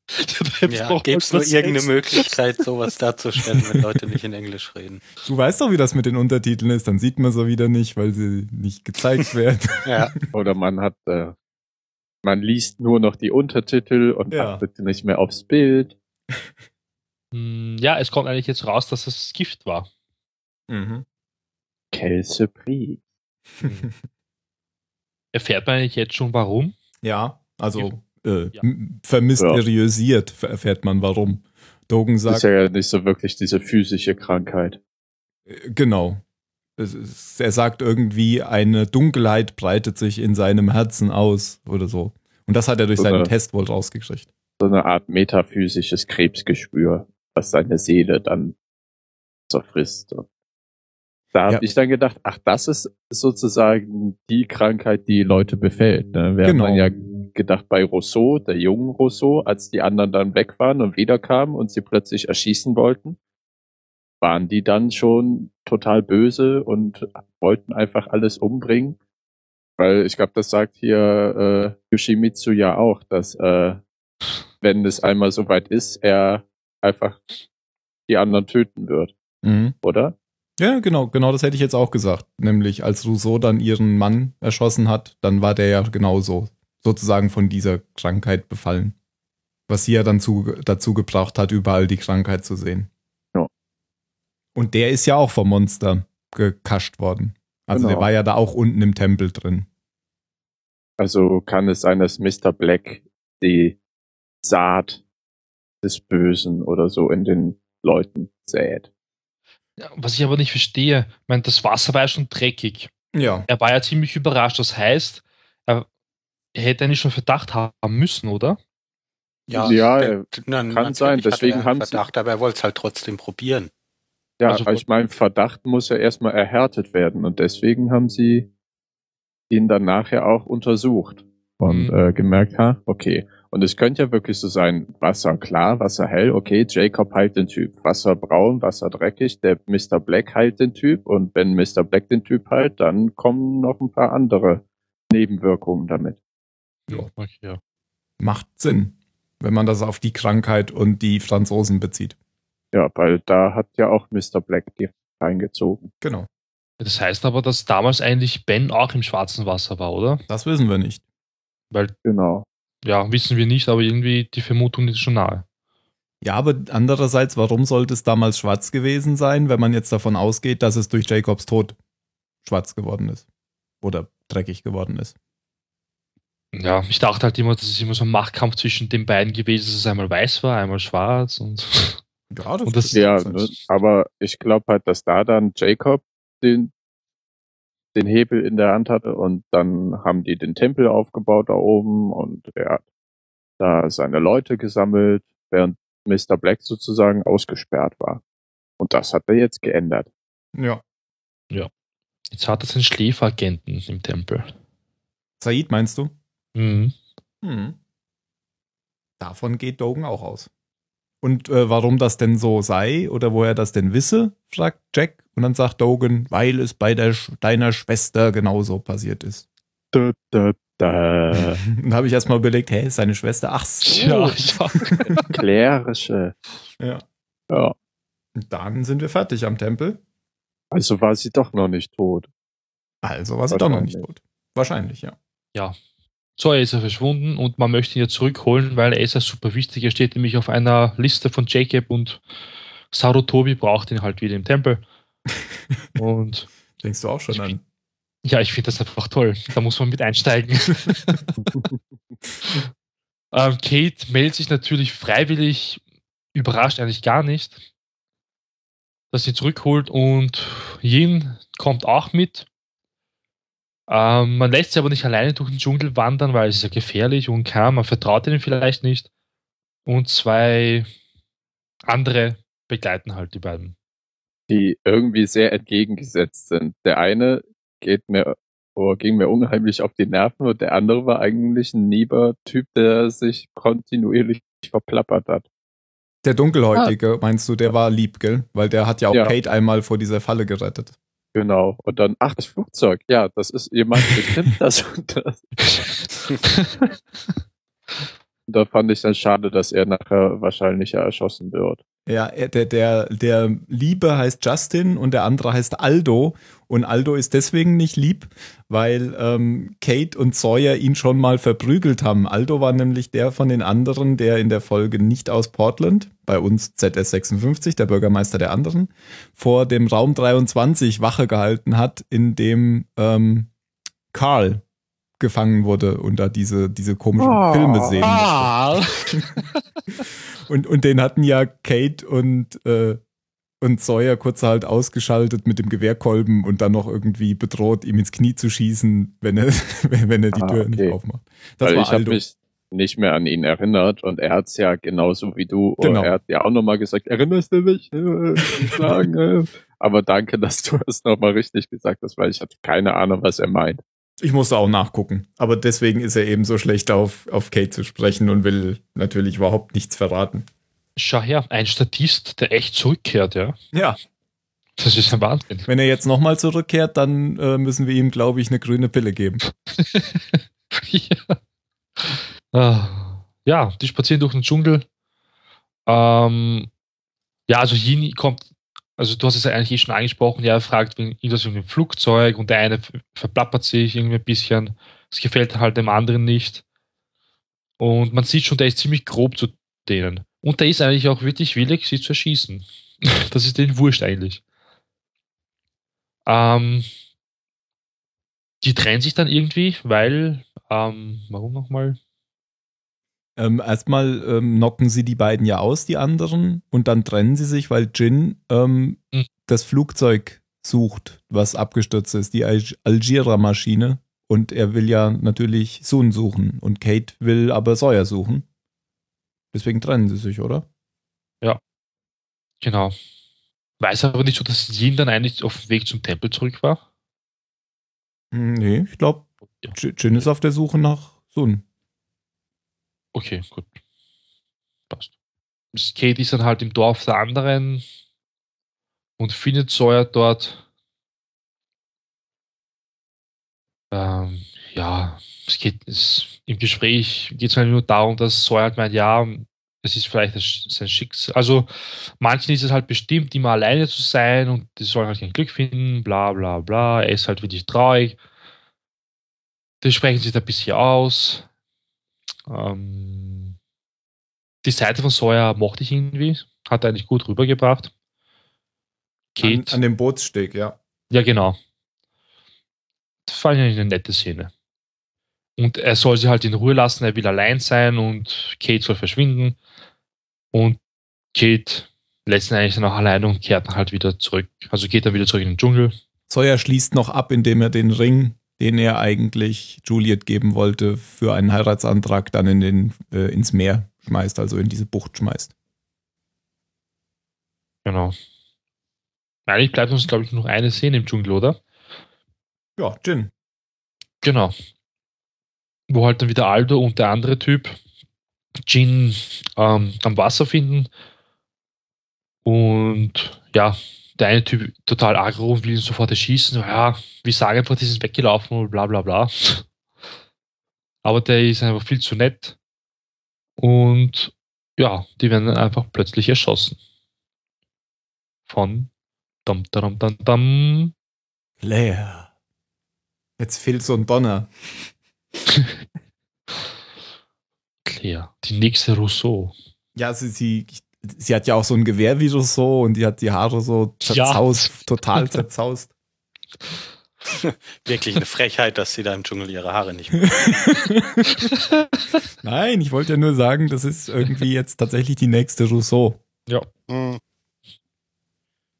[1.03, 5.01] gäbe es nur irgendeine Möglichkeit, sowas darzustellen, wenn Leute nicht in Englisch reden.
[5.27, 7.97] Du weißt doch, wie das mit den Untertiteln ist, dann sieht man sie wieder nicht,
[7.97, 9.59] weil sie nicht gezeigt werden.
[9.85, 11.33] Ja, Oder man hat, äh,
[12.23, 14.53] man liest nur noch die Untertitel und Ja.
[14.55, 15.97] achtet nicht mehr aufs Bild.
[17.33, 19.89] Hm, Ja, es kommt eigentlich jetzt raus, dass es Gift war.
[20.69, 21.05] mhm.
[21.91, 23.01] Quelle surprise.
[25.33, 26.75] Erfährt man eigentlich jetzt schon warum?
[27.01, 28.61] Ja, also äh, Ja.
[29.03, 31.43] vermysteriösiert erfährt man warum.
[31.87, 34.81] Dogan Das sagt, ist ja nicht so wirklich diese physische Krankheit.
[35.47, 36.17] Äh, Genau.
[36.77, 42.11] Ist, er sagt irgendwie, eine Dunkelheit breitet sich in seinem Herzen aus oder so.
[42.47, 44.29] Und das hat er durch Oder- seinen Test wohl rausgekriegt.
[44.61, 48.55] So eine Art metaphysisches Krebsgespür, was seine Seele dann
[49.49, 50.11] zerfrisst.
[50.13, 50.27] Und
[51.33, 51.55] da Ja.
[51.55, 56.11] habe ich dann gedacht, ach, das ist sozusagen die Krankheit, die Leute befällt.
[56.11, 56.35] Ne?
[56.37, 56.65] Wir Genau.
[56.65, 56.89] dann ja
[57.35, 61.69] gedacht bei Rousseau, der jungen Rousseau, als die anderen dann weg waren und wiederkamen und
[61.69, 63.17] sie plötzlich erschießen wollten,
[64.21, 67.07] waren die dann schon total böse und
[67.41, 68.97] wollten einfach alles umbringen.
[69.77, 73.75] Weil ich glaube, das sagt hier äh, Yoshimitsu ja auch, dass äh,
[74.61, 76.45] wenn es einmal soweit ist, er
[76.81, 77.19] einfach
[78.09, 79.73] die anderen töten wird, Mhm.
[79.83, 80.17] oder?
[80.59, 82.25] Ja, genau, genau das hätte ich jetzt auch gesagt.
[82.39, 86.47] Nämlich, als Rousseau dann ihren Mann erschossen hat, dann war der ja genauso,
[86.85, 88.93] sozusagen von dieser Krankheit befallen.
[89.67, 92.91] Was sie ja dann zu, dazu gebracht hat, überall die Krankheit zu sehen.
[93.35, 93.47] Ja.
[94.55, 97.33] Und der ist ja auch vom Monster gekascht worden.
[97.67, 98.01] Also der Genau.
[98.05, 99.65] war ja da auch unten im Tempel drin.
[100.97, 102.53] Also kann es sein, dass Mr.
[102.53, 103.01] Black
[103.41, 103.79] die
[104.45, 105.03] Saat
[105.83, 108.93] des Bösen oder so in den Leuten sät.
[109.79, 112.87] Ja, was ich aber nicht verstehe, ich meine, das Wasser war ja schon dreckig.
[113.15, 113.43] Ja.
[113.47, 114.59] Er war ja ziemlich überrascht.
[114.59, 115.23] Das heißt,
[116.55, 118.57] er hätte eigentlich schon Verdacht haben müssen, oder?
[119.47, 122.63] ja, Ja, der- na, kann sein, deswegen er haben sie- Verdacht, aber er wollte es
[122.63, 123.69] halt trotzdem probieren.
[124.41, 128.51] Ja, Also- aber ich meine, Verdacht muss ja erstmal erhärtet werden und deswegen haben sie
[129.49, 131.23] ihn dann nachher auch untersucht
[131.57, 131.93] und Mhm.
[131.95, 133.27] äh, gemerkt, ha, okay.
[133.51, 137.47] Und es könnte ja wirklich so sein, Wasser klar, Wasser hell, okay, Jacob heilt den
[137.47, 137.81] Typ.
[137.83, 139.99] Wasser braun, Wasser dreckig, der Mr.
[139.99, 141.83] Black heilt den Typ und wenn Mr.
[141.83, 144.65] Black den Typ heilt, dann kommen noch ein paar andere
[145.13, 146.17] Nebenwirkungen damit.
[146.89, 146.99] Ja.
[147.15, 147.59] Okay, ja.
[148.21, 148.97] Macht Sinn,
[149.39, 152.17] wenn man das auf die Krankheit und die Franzosen bezieht.
[152.73, 154.41] Ja, weil da hat ja auch Mr.
[154.41, 155.91] Black die reingezogen.
[155.99, 156.25] Genau.
[156.77, 160.19] Das heißt aber, dass damals eigentlich Ben auch im schwarzen Wasser war, oder?
[160.27, 161.03] Das wissen wir nicht.
[161.69, 162.43] Weil, Genau.
[162.83, 165.45] ja, wissen wir nicht, aber irgendwie die Vermutung ist schon nahe.
[166.23, 170.63] Ja, aber andererseits, warum sollte es damals schwarz gewesen sein, wenn man jetzt davon ausgeht,
[170.63, 171.75] dass es durch Jacobs Tod
[172.47, 173.27] schwarz geworden ist?
[173.81, 175.15] Oder dreckig geworden ist?
[176.61, 179.65] Ja, ich dachte halt immer, das ist immer so ein Machtkampf zwischen den beiden gewesen,
[179.65, 181.65] dass es einmal weiß war, einmal schwarz und.
[182.35, 186.03] Ja, Und das- Ja, ne, aber ich glaube halt, dass da dann Jacob
[186.43, 186.71] den,
[187.95, 192.11] den Hebel in der Hand hatte und dann haben die den Tempel aufgebaut da oben
[192.11, 192.83] und er hat
[193.57, 196.37] da seine Leute gesammelt, während Mr.
[196.37, 198.21] Black sozusagen ausgesperrt war.
[198.77, 200.11] Und das hat er jetzt geändert.
[201.49, 201.69] Ja.
[202.31, 204.43] Jetzt hat er seinen Schläferagenten im Tempel.
[205.41, 206.09] Said, meinst du?
[206.55, 206.93] Mhm.
[207.43, 207.73] Hm.
[209.19, 210.49] Davon geht Dogan auch aus.
[211.23, 215.23] Und äh, warum das denn so sei oder wo er das denn wisse, fragt Jack.
[215.35, 219.49] Und dann sagt Dogan, weil es bei der, Sch- deiner Schwester genauso passiert ist.
[219.91, 221.55] Da, da, da.
[221.81, 223.51] Dann habe ich erstmal überlegt, hä, ist seine Schwester?
[223.53, 224.01] Ach so.
[224.07, 224.69] Ja, ja.
[225.33, 226.35] Klärische.
[226.79, 226.99] Ja.
[227.49, 227.75] Ja.
[228.35, 229.99] Und dann sind wir fertig am Tempel.
[230.69, 232.29] Also war sie doch noch nicht tot.
[233.01, 234.21] Also war sie doch noch nicht tot.
[234.55, 235.17] Wahrscheinlich, ja.
[236.39, 239.21] So, er ist er verschwunden und man möchte ihn ja zurückholen, weil er ist ja
[239.21, 239.83] super wichtig.
[239.83, 242.21] Er steht nämlich auf einer Liste von Jacob und
[242.91, 244.81] Sarutobi braucht ihn halt wieder im Tempel.
[245.99, 246.47] Und
[246.83, 247.59] Denkst du auch schon an?
[248.25, 249.35] ja, ich finde das einfach toll.
[249.53, 250.55] Da muss man mit einsteigen.
[253.33, 255.81] ähm, Kate meldet sich natürlich freiwillig,
[256.33, 257.73] überrascht eigentlich gar nicht.
[259.11, 260.45] dass sie zurückholt und
[260.81, 262.45] Yin kommt auch mit.
[263.87, 266.69] Ähm, man lässt sie aber nicht alleine durch den Dschungel wandern, weil es ist ja
[266.69, 269.11] gefährlich und kann, man vertraut ihnen vielleicht nicht.
[269.85, 270.85] Und zwei
[271.83, 273.75] andere begleiten halt die beiden.
[274.49, 276.75] Die irgendwie sehr entgegengesetzt sind.
[276.83, 277.41] Der eine
[277.79, 278.35] geht mir,
[278.75, 282.67] oh, ging mir unheimlich auf die Nerven und der andere war eigentlich ein lieber Typ,
[282.75, 285.47] der sich kontinuierlich verplappert hat.
[286.25, 288.45] Der Dunkelhäutige, meinst du, der war lieb, gell?
[288.53, 289.27] Weil der hat ja auch Ja.
[289.27, 290.93] Kate einmal vor dieser Falle gerettet.
[291.35, 291.75] Genau.
[291.83, 293.01] Und dann, ach, das Flugzeug.
[293.09, 295.43] Ja, das ist jemand bestimmt das und das.
[296.29, 297.01] Und
[298.55, 301.83] da fand ich dann schade, dass er nachher wahrscheinlich ja erschossen wird.
[302.07, 306.35] Ja, er- der, der, der Liebe heißt Justin und der andere heißt Aldo.
[306.67, 308.27] Und Aldo ist deswegen nicht lieb,
[308.69, 312.27] weil ähm, Kate und Sawyer ihn schon mal verprügelt haben.
[312.27, 316.37] Aldo war nämlich der von den anderen, der in der Folge nicht aus Portland, bei
[316.37, 318.89] uns ZS56, der Bürgermeister der anderen,
[319.33, 323.47] vor dem Raum 23 Wache gehalten hat, in dem ähm,
[324.13, 324.61] Carl
[325.19, 327.53] gefangen wurde und da diese, diese komischen Oh.
[327.53, 328.03] Filme sehen musste.
[328.03, 328.81] Ah,
[330.49, 332.97] Und, und den hatten ja Kate und, äh,
[333.61, 338.11] und Sawyer kurz halt ausgeschaltet mit dem Gewehrkolben und dann noch irgendwie bedroht, ihm ins
[338.11, 339.47] Knie zu schießen, wenn er,
[339.89, 340.69] wenn, wenn er die Ah, Tür okay.
[340.69, 341.21] nicht aufmacht.
[341.57, 342.11] Das Weil war ich habe Aldo.
[342.11, 342.35] mich
[342.71, 345.75] nicht mehr an ihn erinnert und er hat's ja genauso wie du.
[345.81, 346.03] Genau.
[346.03, 347.89] Er hat ja auch nochmal gesagt, erinnerst du mich?
[348.77, 349.43] Sagen, äh.
[349.79, 353.39] Aber danke, dass du es nochmal richtig gesagt hast, weil ich hatte keine Ahnung, was
[353.39, 353.81] er meint.
[354.21, 355.27] Ich musste auch nachgucken.
[355.37, 359.35] Aber deswegen ist er eben so schlecht auf, auf Kate zu sprechen und will natürlich
[359.37, 360.45] überhaupt nichts verraten.
[360.97, 363.53] schau her, ein Statist, der echt zurückkehrt, ja.
[363.73, 363.97] Ja,
[364.77, 365.61] Das ist ein Wahnsinn.
[365.65, 369.11] wenn er jetzt nochmal zurückkehrt, dann äh, müssen wir ihm, glaube ich, eine grüne Pille
[369.13, 369.37] geben.
[370.89, 371.17] ja.
[372.53, 374.85] Ah, ja, die spazieren durch den Dschungel.
[375.87, 376.67] Ähm,
[377.49, 378.41] ja, also Yin kommt,
[378.97, 381.55] also du hast es ja eigentlich eh schon angesprochen, ja, er fragt wegen irgendwas wegen
[381.55, 384.77] dem Flugzeug und der eine ver- verplappert sich irgendwie ein bisschen.
[385.11, 386.65] Es gefällt halt dem anderen nicht.
[387.77, 389.47] Und man sieht schon, der ist ziemlich grob zu
[389.89, 390.21] denen.
[390.41, 392.63] Und der ist eigentlich auch wirklich willig, sie zu erschießen.
[393.31, 394.41] Das ist denen wurscht eigentlich.
[396.25, 396.83] Ähm,
[398.63, 401.97] die trennen sich dann irgendwie, weil, ähm, warum nochmal?
[403.37, 407.45] Ähm, erstmal ähm, knocken sie die beiden ja aus, die anderen, und dann trennen sie
[407.45, 409.25] sich, weil Jin ähm, Hm.
[409.47, 413.99] das Flugzeug sucht, was abgestürzt ist, die Al Algierer-Maschine.
[414.27, 418.43] Und er will ja natürlich Sun suchen und Kate will aber Sawyer suchen.
[419.53, 420.67] Deswegen trennen sie sich, oder?
[422.63, 422.91] Genau.
[423.79, 426.93] Weiß aber nicht so, dass Yin dann eigentlich auf dem Weg zum Tempel zurück war.
[428.33, 429.25] Hm, Nee, ich glaube,
[429.63, 429.71] Ja.
[429.75, 431.63] Jin ist auf der Suche nach Sun.
[433.15, 433.65] Okay, gut.
[434.89, 435.13] Passt.
[435.95, 437.81] Kate ist dann halt im Dorf der anderen
[439.17, 440.69] und findet Sawyer dort.
[443.93, 448.77] Ähm, ja, es geht es, im Gespräch geht es halt nur darum, dass Sawyer halt
[448.77, 449.25] meint, ja,
[449.81, 450.33] es ist vielleicht
[450.69, 451.35] sein Schicksal.
[451.35, 451.67] Also
[452.19, 455.51] manchen ist es halt bestimmt, immer alleine zu sein und die sollen halt kein Glück
[455.51, 457.03] finden, bla bla bla.
[457.03, 458.17] Er ist halt wirklich traurig.
[459.83, 461.47] Die sprechen sich da ein bisschen aus.
[462.47, 463.57] Ähm,
[464.65, 466.37] die Seite von Sawyer mochte ich irgendwie.
[466.67, 467.93] Hat er eigentlich gut rübergebracht.
[469.41, 469.73] An, Kate.
[469.73, 470.79] an dem Bootssteg, ja.
[471.11, 471.57] Ja, genau.
[473.25, 474.51] Das fand ich eigentlich eine nette Szene.
[475.57, 478.95] Und er soll sie halt in Ruhe lassen, er will allein sein und Kate soll
[478.95, 479.55] verschwinden.
[480.51, 480.79] Und
[481.35, 481.83] Kate
[482.25, 484.49] lässt ihn eigentlich dann auch alleine und kehrt dann halt wieder zurück.
[484.69, 485.93] Also geht dann wieder zurück in den Dschungel.
[486.31, 491.33] Sawyer schließt noch ab, indem er den Ring, den er eigentlich Juliet geben wollte, für
[491.33, 495.55] einen Heiratsantrag dann in den, äh, ins Meer schmeißt, also in diese Bucht schmeißt.
[497.83, 498.13] Genau.
[499.45, 501.61] Eigentlich bleibt uns, glaube ich, noch eine Szene im Dschungel, oder?
[502.79, 503.31] Ja, Jin.
[504.21, 504.53] Genau.
[505.87, 507.69] Wo halt dann wieder Aldo und der andere Typ
[508.65, 509.13] Jin
[509.57, 510.87] ähm, am Wasser finden.
[512.43, 513.75] Und ja,
[514.19, 516.59] der eine Typ total aggro und will ihn sofort erschießen.
[516.61, 519.29] Ja, wir sagen einfach, die sind weggelaufen und bla bla bla.
[521.03, 522.57] Aber der ist einfach viel zu nett.
[523.55, 524.33] Und
[524.77, 526.77] ja, die werden dann einfach plötzlich erschossen.
[528.47, 528.89] Von
[529.45, 530.93] dam dam dam dam.
[531.61, 532.37] Leer.
[533.39, 534.49] Jetzt fehlt so ein Donner.
[537.85, 539.53] Claire, die nächste Rousseau.
[539.97, 540.65] Ja, sie, sie,
[541.17, 543.95] sie hat ja auch so ein Gewehr wie so und die hat die Haare so
[544.03, 544.25] Ja.
[544.25, 545.91] zerzaust, total zerzaust.
[547.85, 550.29] Wirklich eine Frechheit, dass sie da im Dschungel ihre Haare nicht mehr.
[552.43, 556.19] Nein, ich wollte ja nur sagen, das ist irgendwie jetzt tatsächlich die nächste Rousseau.
[556.87, 557.17] Hm.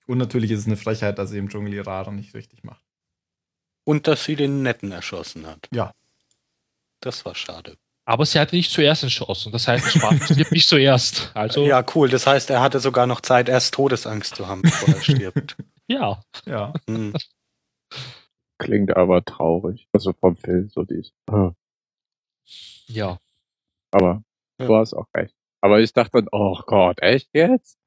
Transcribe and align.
Und 0.08 0.18
natürlich 0.20 0.52
ist 0.52 0.60
es 0.60 0.68
eine 0.68 0.78
Frechheit, 0.78 1.18
dass 1.18 1.32
sie 1.32 1.40
im 1.40 1.50
Dschungel 1.50 1.74
ihre 1.74 1.90
Haare 1.90 2.14
nicht 2.14 2.36
richtig 2.36 2.64
macht. 2.64 2.84
Und 3.84 4.08
dass 4.08 4.24
sie 4.26 4.36
den 4.36 4.62
Netten 4.62 4.92
erschossen 4.92 5.48
hat. 5.48 5.68
Ja. 5.72 5.92
Das 7.02 7.26
war 7.26 7.34
schade. 7.34 7.78
Aber 8.08 8.26
sie 8.26 8.40
hat 8.40 8.54
ihn 8.54 8.58
nicht 8.58 8.72
zuerst 8.72 9.02
erschossen. 9.04 9.52
Das 9.52 9.68
heißt, 9.68 9.92
Spartacus 9.92 10.30
stirbt 10.34 10.52
nicht 10.52 10.68
zuerst. 10.70 11.32
Also, 11.34 11.64
ja. 11.64 11.80
Ja, 11.80 11.86
cool. 11.96 12.08
Das 12.08 12.28
heißt, 12.28 12.50
er 12.52 12.62
hatte 12.62 12.80
sogar 12.80 13.08
noch 13.08 13.22
Zeit, 13.22 13.50
erst 13.50 13.74
Todesangst 13.74 14.36
zu 14.36 14.48
haben, 14.48 14.62
bevor 14.62 14.94
er 14.94 15.02
stirbt. 15.02 15.58
Ja. 15.88 16.20
Hm. 16.88 17.14
Klingt 18.58 18.98
aber 18.98 19.24
traurig. 19.24 19.88
Also 19.94 20.14
vom 20.14 20.36
Film 20.36 20.68
so 20.70 20.82
dies. 20.84 21.12
Ah. 21.28 21.52
ja. 22.88 23.20
Aber 23.92 24.24
Ja. 24.60 24.66
du 24.66 24.76
hast 24.78 24.94
auch 24.96 25.06
recht. 25.16 25.36
Aber 25.62 25.80
ich 25.82 25.94
dachte 25.94 26.12
dann, 26.14 26.28
oh 26.32 26.60
Gott, 26.66 27.00
echt 27.04 27.30
jetzt? 27.34 27.78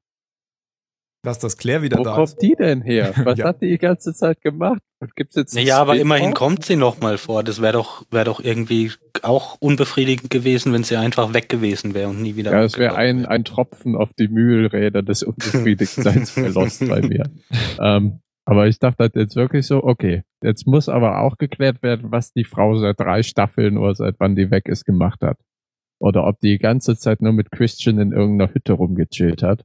Dass 1.21 1.37
das 1.37 1.57
Claire 1.57 1.81
wieder 1.81 1.97
Wo 1.97 2.03
da 2.03 2.15
kommt 2.15 2.29
ist. 2.29 2.41
die 2.41 2.55
denn 2.55 2.81
her? 2.81 3.13
Was 3.25 3.37
Ja. 3.37 3.45
hat 3.45 3.61
die 3.61 3.67
die 3.69 3.77
ganze 3.77 4.13
Zeit 4.13 4.41
gemacht? 4.41 4.81
Und 5.01 5.15
gibt's 5.15 5.35
jetzt 5.35 5.55
einen 5.57 5.67
Ja, 5.67 5.79
aber 5.79 5.97
immerhin 5.97 6.33
kommt 6.33 6.63
sie 6.63 6.75
noch 6.77 6.99
mal 7.01 7.17
vor. 7.17 7.43
Das 7.43 7.61
wäre 7.61 7.73
doch, 7.73 8.05
wäre 8.11 8.25
doch 8.25 8.39
irgendwie 8.41 8.91
auch 9.21 9.57
unbefriedigend 9.59 10.29
gewesen, 10.29 10.71
wenn 10.73 10.83
sie 10.83 10.95
einfach 10.95 11.33
weg 11.33 11.49
gewesen 11.49 11.93
wäre 11.93 12.09
und 12.09 12.21
nie 12.21 12.35
wieder. 12.37 12.51
Ja, 12.51 12.63
es 12.63 12.77
wäre 12.77 12.95
ein, 12.95 13.21
wäre. 13.21 13.31
ein 13.31 13.43
Tropfen 13.43 13.95
auf 13.95 14.13
die 14.13 14.27
Mühlräder 14.29 15.01
des 15.03 15.23
Unbefriedigtseins 15.23 16.31
für 16.31 16.47
Lost 16.49 16.87
bei 16.87 17.01
mir. 17.01 17.29
Ähm, 17.81 18.19
aber 18.45 18.67
ich 18.67 18.79
dachte 18.79 19.03
halt 19.03 19.15
jetzt 19.15 19.35
wirklich 19.35 19.67
so, 19.67 19.83
okay, 19.83 20.23
jetzt 20.41 20.67
muss 20.67 20.89
aber 20.89 21.19
auch 21.21 21.37
geklärt 21.37 21.83
werden, 21.83 22.11
was 22.11 22.31
die 22.33 22.45
Frau 22.45 22.75
seit 22.77 22.99
drei 22.99 23.23
Staffeln 23.23 23.77
oder 23.77 23.93
seit 23.95 24.15
wann 24.19 24.35
die 24.35 24.51
weg 24.51 24.67
ist 24.67 24.85
gemacht 24.85 25.21
hat. 25.21 25.37
Oder 25.99 26.25
ob 26.25 26.39
die 26.39 26.51
die 26.51 26.59
ganze 26.59 26.97
Zeit 26.97 27.21
nur 27.21 27.33
mit 27.33 27.51
Christian 27.51 27.99
in 27.99 28.11
irgendeiner 28.13 28.53
Hütte 28.53 28.73
rumgechillt 28.73 29.43
hat 29.43 29.63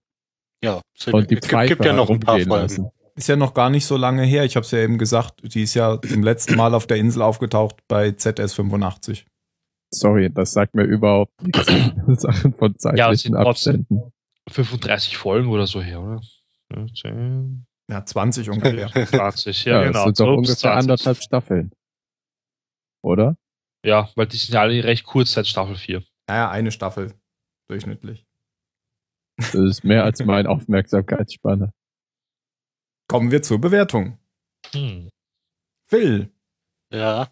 Ja, 0.64 0.80
so, 0.96 1.12
und 1.12 1.30
die 1.30 1.36
gibt, 1.36 1.48
gibt 1.68 1.84
ja 1.84 1.92
noch 1.92 2.10
ein 2.10 2.20
paar 2.20 2.36
Folgen. 2.36 2.50
lassen. 2.50 2.90
Ist 3.16 3.28
ja 3.28 3.36
noch 3.36 3.54
gar 3.54 3.70
nicht 3.70 3.86
so 3.86 3.96
lange 3.96 4.24
her. 4.24 4.44
Ich 4.44 4.56
habe 4.56 4.64
es 4.64 4.70
ja 4.72 4.78
eben 4.80 4.98
gesagt. 4.98 5.40
Die 5.54 5.62
ist 5.62 5.74
ja 5.74 6.00
zum 6.02 6.22
letzten 6.24 6.56
Mal 6.56 6.74
auf 6.74 6.86
der 6.88 6.96
Insel 6.96 7.22
aufgetaucht 7.22 7.76
bei 7.86 8.10
ZS 8.10 8.54
85. 8.54 9.24
Sorry, 9.92 10.30
das 10.32 10.52
sagt 10.52 10.74
mir 10.74 10.82
überhaupt 10.82 11.30
nichts. 11.40 11.66
Sachen 12.22 12.52
von 12.54 12.72
Ja, 12.72 12.74
es 12.74 12.82
zeitlichen 12.82 13.16
sind 13.16 13.32
trotzdem- 13.34 13.86
Abständen. 13.86 14.12
35 14.50 15.16
Folgen 15.16 15.48
oder 15.48 15.66
so 15.68 15.80
her, 15.80 16.00
oder? 16.02 16.20
10, 17.00 17.64
Ja, 17.88 18.04
20 18.04 18.50
ungefähr. 18.50 18.88
20, 19.06 19.64
Ja, 19.64 19.72
ja, 19.72 19.78
das 19.84 19.92
genau. 19.92 20.04
sind 20.06 20.20
doch 20.20 20.26
Ups, 20.26 20.36
ungefähr 20.38 20.56
20. 20.56 20.78
anderthalb 20.80 21.22
Staffeln. 21.22 21.70
Oder? 23.02 23.36
Ja, 23.84 24.08
weil 24.16 24.26
die 24.26 24.36
sind 24.38 24.54
ja 24.54 24.62
alle 24.62 24.82
recht 24.82 25.04
kurz 25.04 25.32
seit 25.32 25.46
Staffel 25.46 25.76
4. 25.76 26.02
Naja, 26.26 26.50
eine 26.50 26.70
Staffel 26.72 27.12
durchschnittlich. 27.68 28.26
Das 29.36 29.54
ist 29.54 29.84
mehr 29.84 30.04
als 30.04 30.24
meine 30.24 30.48
Aufmerksamkeitsspanne. 30.48 31.72
Kommen 33.08 33.30
wir 33.30 33.42
zur 33.42 33.60
Bewertung. 33.60 34.18
Hm. 34.72 35.08
Phil, 35.86 36.30
Ja. 36.90 37.30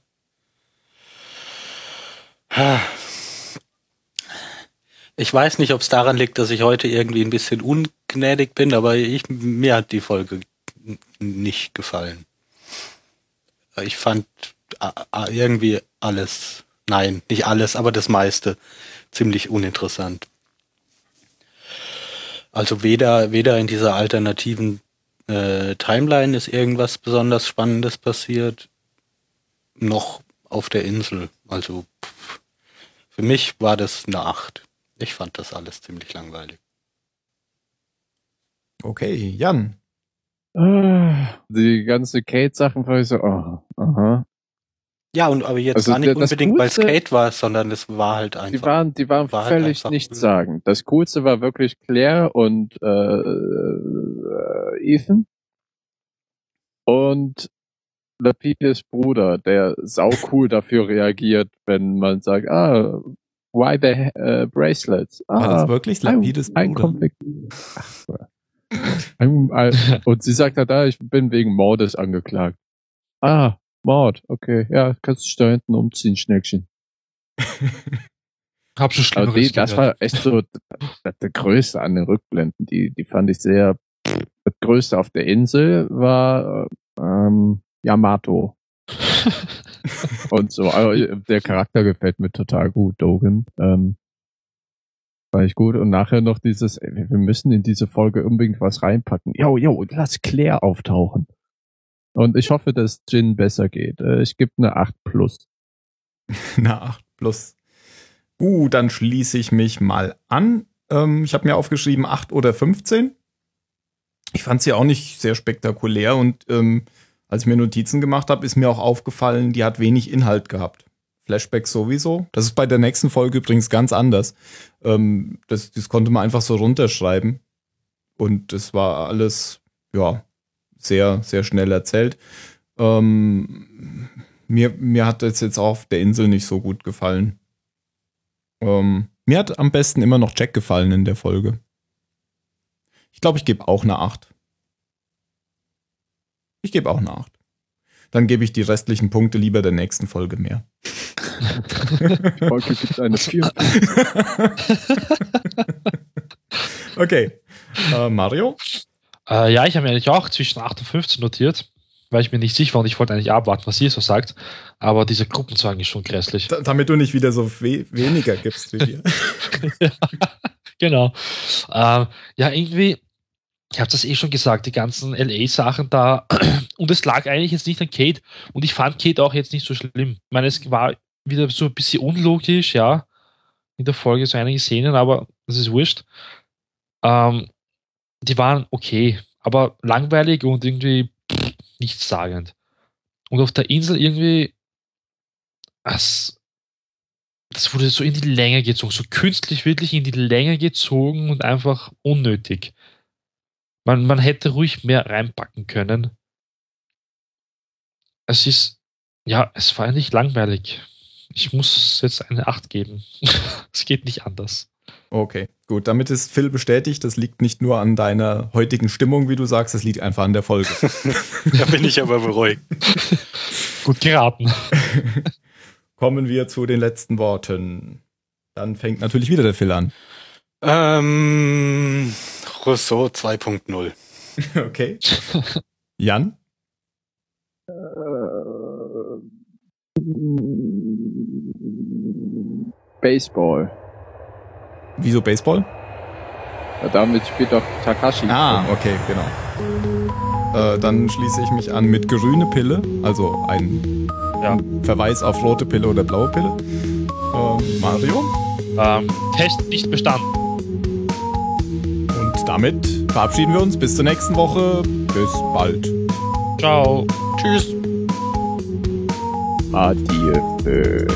Ich 5.16 5.32
weiß 5.32 5.58
nicht, 5.58 5.72
ob 5.72 5.80
es 5.80 5.88
daran 5.88 6.16
liegt, 6.16 6.38
dass 6.38 6.50
ich 6.50 6.62
heute 6.62 6.88
irgendwie 6.88 7.22
ein 7.22 7.30
bisschen 7.30 7.60
ungnädig 7.60 8.54
bin, 8.54 8.74
aber 8.74 8.96
ich, 8.96 9.28
mir 9.28 9.76
hat 9.76 9.92
die 9.92 10.00
Folge 10.00 10.40
nicht 11.20 11.74
gefallen. 11.74 12.26
Ich 13.80 13.96
fand 13.96 14.26
irgendwie 15.30 15.80
alles, 16.00 16.64
nein, 16.88 17.22
nicht 17.30 17.46
alles, 17.46 17.76
aber 17.76 17.92
das 17.92 18.08
meiste 18.08 18.58
ziemlich 19.12 19.48
uninteressant. 19.48 20.26
Also 22.52 22.82
weder, 22.82 23.32
weder 23.32 23.58
in 23.58 23.66
dieser 23.66 23.94
alternativen 23.94 24.80
äh, 25.26 25.74
Timeline 25.76 26.36
ist 26.36 26.48
irgendwas 26.48 26.98
besonders 26.98 27.46
Spannendes 27.46 27.96
passiert, 27.98 28.68
noch 29.74 30.22
auf 30.50 30.68
der 30.68 30.84
Insel. 30.84 31.30
Also 31.48 31.86
pff, 32.04 32.40
für 33.08 33.22
mich 33.22 33.58
war 33.60 33.76
das 33.76 34.04
eine 34.06 34.20
Acht. 34.20 34.64
Ich 34.98 35.14
fand 35.14 35.38
das 35.38 35.54
alles 35.54 35.80
ziemlich 35.80 36.12
langweilig. 36.12 36.58
okay, 38.84 39.14
Jan. 39.14 39.76
Ah, 40.54 41.38
Die 41.48 41.84
ganze 41.84 42.22
Kate-Sachen 42.22 42.86
war 42.86 43.00
ich 43.00 43.08
so, 43.08 43.16
oh, 43.22 43.62
aha. 43.76 44.26
Ja, 45.14 45.28
und 45.28 45.44
aber 45.44 45.58
jetzt 45.58 45.76
Also 45.76 45.92
gar 45.92 45.98
nicht 45.98 46.16
unbedingt, 46.16 46.58
weil 46.58 46.68
es 46.68 46.76
Coolste- 46.76 46.92
Kate 46.92 47.12
war, 47.12 47.30
sondern 47.32 47.70
es 47.70 47.86
war 47.88 48.16
halt 48.16 48.34
Die 48.34 48.38
einfach. 48.38 48.66
waren, 48.66 48.94
die 48.94 49.08
waren 49.10 49.30
War 49.30 49.44
halt 49.44 49.52
völlig 49.60 49.78
einfach 49.78 49.90
nichts 49.90 50.16
cool. 50.16 50.20
sagen. 50.20 50.62
Das 50.64 50.84
Coolste 50.84 51.22
war 51.24 51.40
wirklich 51.42 51.78
Claire 51.80 52.30
und 52.34 52.80
äh, 52.82 52.86
äh, 52.86 54.94
Ethan. 54.94 55.26
Und 56.86 57.48
Lapides 58.20 58.82
Bruder, 58.84 59.36
der 59.38 59.74
sau 59.82 60.10
cool 60.30 60.48
dafür 60.48 60.88
reagiert, 60.88 61.50
wenn 61.66 61.98
man 61.98 62.22
sagt, 62.22 62.48
ah, 62.48 63.02
why 63.52 63.76
the 63.80 63.88
äh, 64.18 64.46
bracelets? 64.46 65.22
War 65.26 65.42
Ah, 65.42 65.60
das 65.62 65.68
wirklich 65.68 66.06
ein, 66.06 66.14
Lapides 66.16 66.54
ein 66.56 66.72
Bruder? 66.72 66.80
Konflikt. 66.88 67.16
Ein, 69.18 69.50
ein, 69.52 69.74
und 70.06 70.22
sie 70.22 70.32
sagt 70.32 70.56
halt, 70.56 70.70
ah, 70.70 70.86
ich 70.86 70.98
bin 70.98 71.30
wegen 71.30 71.54
Mordes 71.54 71.94
angeklagt. 71.96 72.56
Ah, 73.20 73.56
Mord, 73.84 74.22
okay, 74.28 74.66
ja, 74.70 74.94
kannst 75.02 75.22
du 75.22 75.26
dich 75.26 75.36
da 75.36 75.50
hinten 75.50 75.74
umziehen, 75.74 76.16
Schneckchen. 76.16 76.68
Hab 78.78 78.92
schon 78.92 79.22
Aber 79.22 79.32
Schlimmeres 79.32 79.48
die, 79.48 79.54
das 79.54 79.76
war 79.76 79.94
echt 80.00 80.16
so 80.16 80.40
das, 80.40 81.14
das 81.18 81.32
Größte 81.32 81.80
an 81.80 81.94
den 81.94 82.04
Rückblenden. 82.04 82.66
Die, 82.66 82.90
die 82.90 83.04
fand 83.04 83.28
ich 83.30 83.38
sehr. 83.38 83.76
Das 84.04 84.54
Größte 84.60 84.98
auf 84.98 85.10
der 85.10 85.26
Insel 85.26 85.88
war 85.90 86.68
ähm, 86.98 87.62
Yamato. 87.84 88.56
Und 90.30 90.52
so. 90.52 90.70
Also, 90.70 91.16
der 91.16 91.40
Charakter 91.40 91.84
gefällt 91.84 92.18
mir 92.18 92.30
total 92.30 92.70
gut, 92.70 92.94
Dogen. 92.98 93.46
Ähm, 93.58 93.96
war 95.32 95.44
ich 95.44 95.54
gut. 95.54 95.76
Und 95.76 95.90
nachher 95.90 96.20
noch 96.20 96.38
dieses, 96.38 96.78
ey, 96.78 97.08
wir 97.08 97.18
müssen 97.18 97.52
in 97.52 97.62
diese 97.62 97.86
Folge 97.86 98.24
unbedingt 98.24 98.60
was 98.60 98.82
reinpacken. 98.82 99.32
Jo, 99.36 99.56
jo, 99.56 99.84
lass 99.90 100.20
Claire 100.22 100.62
auftauchen. 100.62 101.26
Und 102.12 102.36
ich 102.36 102.50
hoffe, 102.50 102.72
dass 102.72 103.02
Jin 103.08 103.36
besser 103.36 103.68
geht. 103.68 104.00
Äh, 104.00 104.22
Ich 104.22 104.36
gebe 104.36 104.52
eine 104.58 104.76
8 104.76 104.94
plus. 105.04 105.48
Na, 106.56 106.82
8 106.82 107.04
plus. 107.16 107.56
Gut, 108.38 108.74
dann 108.74 108.90
schließe 108.90 109.38
ich 109.38 109.52
mich 109.52 109.80
mal 109.80 110.16
an. 110.28 110.66
Ähm, 110.90 111.24
ich 111.24 111.34
habe 111.34 111.46
mir 111.46 111.56
aufgeschrieben 111.56 112.04
8 112.06 112.32
oder 112.32 112.52
15. 112.52 113.14
Ich 114.34 114.42
fand 114.42 114.62
sie 114.62 114.72
auch 114.72 114.84
nicht 114.84 115.20
sehr 115.20 115.34
spektakulär 115.34 116.16
und 116.16 116.44
ähm, 116.48 116.84
als 117.28 117.42
ich 117.42 117.46
mir 117.46 117.56
Notizen 117.56 118.00
gemacht 118.00 118.28
habe, 118.30 118.44
ist 118.44 118.56
mir 118.56 118.68
auch 118.68 118.78
aufgefallen, 118.78 119.52
die 119.52 119.64
hat 119.64 119.78
wenig 119.78 120.10
Inhalt 120.10 120.48
gehabt. 120.48 120.84
Flashbacks 121.24 121.72
sowieso. 121.72 122.26
Das 122.32 122.44
ist 122.44 122.54
bei 122.54 122.66
der 122.66 122.78
nächsten 122.78 123.08
Folge 123.08 123.38
übrigens 123.38 123.70
ganz 123.70 123.92
anders. 123.92 124.34
Ähm, 124.82 125.38
das, 125.46 125.70
das 125.70 125.88
konnte 125.88 126.10
man 126.10 126.24
einfach 126.24 126.42
so 126.42 126.56
runterschreiben. 126.56 127.40
Und 128.18 128.52
das 128.52 128.74
war 128.74 129.08
alles, 129.08 129.60
ja, 129.94 130.24
sehr, 130.84 131.22
sehr 131.22 131.44
schnell 131.44 131.72
erzählt. 131.72 132.18
Ähm, 132.78 134.08
mir, 134.48 134.70
mir 134.70 135.06
hat 135.06 135.22
das 135.22 135.40
jetzt 135.40 135.58
auch 135.58 135.70
auf 135.70 135.86
der 135.86 136.00
Insel 136.00 136.28
nicht 136.28 136.46
so 136.46 136.60
gut 136.60 136.84
gefallen. 136.84 137.38
Ähm, 138.60 139.08
mir 139.26 139.38
hat 139.38 139.58
am 139.58 139.70
besten 139.70 140.02
immer 140.02 140.18
noch 140.18 140.32
Jack 140.36 140.52
gefallen 140.52 140.92
in 140.92 141.04
der 141.04 141.16
Folge. 141.16 141.60
Ich 143.12 143.20
glaube, 143.20 143.38
ich 143.38 143.44
gebe 143.44 143.66
auch 143.68 143.84
eine 143.84 143.98
8. 143.98 144.34
Ich 146.62 146.72
gebe 146.72 146.90
auch 146.90 146.98
eine 146.98 147.10
8. 147.10 147.32
Dann 148.10 148.26
gebe 148.26 148.44
ich 148.44 148.52
die 148.52 148.62
restlichen 148.62 149.10
Punkte 149.10 149.38
lieber 149.38 149.62
der 149.62 149.72
nächsten 149.72 150.06
Folge 150.06 150.36
mehr. 150.36 150.64
Folge 152.46 152.74
gibt 152.74 153.00
eine 153.00 153.16
4. 153.16 153.50
okay. 156.96 157.32
Äh, 157.92 158.10
Mario? 158.10 158.56
Äh, 159.32 159.52
ja, 159.52 159.64
ich 159.64 159.76
habe 159.76 159.84
mir 159.84 159.92
eigentlich 159.92 160.10
auch 160.10 160.28
zwischen 160.28 160.60
8 160.60 160.80
und 160.80 160.86
15 160.86 161.20
notiert, 161.22 161.70
weil 162.10 162.20
ich 162.20 162.32
mir 162.32 162.38
nicht 162.38 162.54
sicher 162.54 162.74
war 162.74 162.80
und 162.80 162.86
ich 162.86 162.98
wollte 162.98 163.14
eigentlich 163.14 163.32
abwarten, 163.32 163.66
was 163.66 163.80
ihr 163.80 163.90
so 163.90 164.02
sagt. 164.02 164.34
Aber 164.78 165.06
dieser 165.06 165.24
Gruppenzwang 165.24 165.80
ist 165.80 165.88
schon 165.88 166.02
grässlich. 166.02 166.48
Da, 166.48 166.60
damit 166.60 166.90
du 166.90 166.96
nicht 166.96 167.14
wieder 167.14 167.32
so 167.32 167.50
we 167.60 167.86
weniger 167.90 168.36
gibst 168.36 168.72
wie 168.72 168.80
wir. 168.86 169.02
Genau. 170.78 171.12
Ähm, 171.72 172.08
ja, 172.34 172.50
irgendwie, 172.50 172.96
ich 173.72 173.78
habe 173.78 173.88
das 173.88 174.04
eh 174.04 174.16
schon 174.16 174.30
gesagt, 174.30 174.66
die 174.66 174.72
ganzen 174.72 175.14
LA-Sachen 175.14 175.88
da. 175.88 176.26
Und 176.76 176.90
es 176.90 177.04
lag 177.04 177.28
eigentlich 177.28 177.52
jetzt 177.52 177.68
nicht 177.68 177.80
an 177.80 177.88
Kate. 177.88 178.20
Und 178.52 178.64
ich 178.64 178.74
fand 178.74 179.00
Kate 179.00 179.22
auch 179.22 179.32
jetzt 179.32 179.52
nicht 179.52 179.64
so 179.64 179.74
schlimm. 179.74 179.92
Ich 179.94 180.30
meine, 180.30 180.48
es 180.48 180.68
war 180.72 180.96
wieder 181.24 181.48
so 181.50 181.66
ein 181.66 181.74
bisschen 181.74 182.02
unlogisch, 182.02 182.74
ja. 182.74 183.06
In 183.76 183.84
der 183.84 183.94
Folge 183.94 184.26
so 184.26 184.36
einige 184.36 184.58
Szenen, 184.58 184.96
aber 184.96 185.28
das 185.46 185.56
ist 185.56 185.70
wurscht. 185.70 186.02
Ähm, 187.04 187.46
die 188.22 188.38
waren 188.38 188.66
okay, 188.70 189.18
aber 189.40 189.76
langweilig 189.82 190.44
und 190.44 190.64
irgendwie 190.64 191.10
nichtssagend. 191.80 192.54
Und 193.30 193.40
auf 193.40 193.52
der 193.52 193.68
Insel 193.68 194.00
irgendwie, 194.00 194.54
das, 195.84 196.40
das 197.50 197.74
wurde 197.74 197.90
so 197.90 198.04
in 198.04 198.14
die 198.14 198.28
Länge 198.28 198.62
gezogen, 198.62 198.92
so 198.92 199.04
künstlich 199.10 199.64
wirklich 199.64 199.92
in 199.92 200.04
die 200.04 200.10
Länge 200.12 200.58
gezogen 200.58 201.30
und 201.30 201.44
einfach 201.44 201.92
unnötig. 202.02 202.72
Man, 203.84 204.06
man 204.06 204.18
hätte 204.18 204.50
ruhig 204.50 204.84
mehr 204.84 205.06
reinpacken 205.06 205.66
können. 205.66 206.16
Es 208.26 208.46
ist, 208.46 208.80
ja, 209.24 209.50
es 209.54 209.76
war 209.76 209.90
nicht 209.90 210.12
langweilig. 210.12 210.80
Ich 211.34 211.52
muss 211.52 212.00
jetzt 212.02 212.30
eine 212.30 212.46
8 212.46 212.70
geben. 212.70 213.04
es 213.72 213.84
geht 213.84 214.04
nicht 214.04 214.24
anders. 214.26 214.70
Okay, 215.10 215.48
gut. 215.72 215.88
Damit 215.88 216.10
ist 216.10 216.30
Phil 216.30 216.50
bestätigt, 216.50 217.02
das 217.02 217.16
liegt 217.16 217.40
nicht 217.40 217.62
nur 217.62 217.78
an 217.78 217.96
deiner 217.96 218.50
heutigen 218.52 218.90
Stimmung, 218.90 219.30
wie 219.30 219.36
du 219.36 219.46
sagst, 219.46 219.74
es 219.74 219.84
liegt 219.84 220.00
einfach 220.00 220.24
an 220.24 220.34
der 220.34 220.42
Folge. 220.42 220.68
Da 221.58 221.64
bin 221.64 221.84
ich 221.84 222.00
aber 222.00 222.20
beruhigt. 222.20 222.60
Gut 223.84 224.00
geraten. 224.00 224.52
Kommen 225.96 226.28
wir 226.28 226.46
zu 226.46 226.66
den 226.66 226.78
letzten 226.78 227.18
Worten. 227.18 228.02
Dann 228.54 228.76
fängt 228.76 229.00
natürlich 229.00 229.30
wieder 229.30 229.42
der 229.42 229.54
Phil 229.54 229.72
an. 229.72 229.92
Ähm, 230.62 232.12
Rousseau 232.66 233.06
2.0. 233.06 233.92
Okay. 234.66 234.98
Jan? 235.98 236.36
Baseball. 243.00 243.81
Wieso 244.96 245.20
Baseball? 245.20 245.64
Ja, 246.82 246.88
damit 246.92 247.26
spielt 247.26 247.52
doch 247.52 247.62
Takashi. 247.84 248.26
Ah, 248.28 248.64
okay, 248.72 248.94
genau. 249.06 249.24
Äh, 250.54 250.78
dann 250.78 251.08
schließe 251.08 251.42
ich 251.42 251.50
mich 251.52 251.72
an 251.72 251.86
mit 251.86 252.08
grüne 252.08 252.46
Pille, 252.46 252.82
also 253.02 253.44
ein 253.48 254.08
Ja. 254.42 254.56
Verweis 254.82 255.22
auf 255.22 255.42
rote 255.42 255.64
Pille 255.64 255.86
oder 255.88 256.02
blaue 256.04 256.28
Pille. 256.28 256.52
Ähm, 257.34 257.80
Mario? 257.80 258.24
Ähm, 258.78 259.06
Test 259.36 259.68
nicht 259.68 259.90
bestanden. 259.90 260.26
Und 262.08 262.48
damit 262.48 262.86
verabschieden 263.12 263.52
wir 263.54 263.62
uns 263.62 263.76
bis 263.76 263.94
zur 263.96 264.04
nächsten 264.04 264.34
Woche. 264.34 264.82
Bis 265.14 265.30
bald. 265.54 265.88
Ciao. 266.58 267.06
Tschüss. 267.40 267.68
Adieu. 269.72 271.06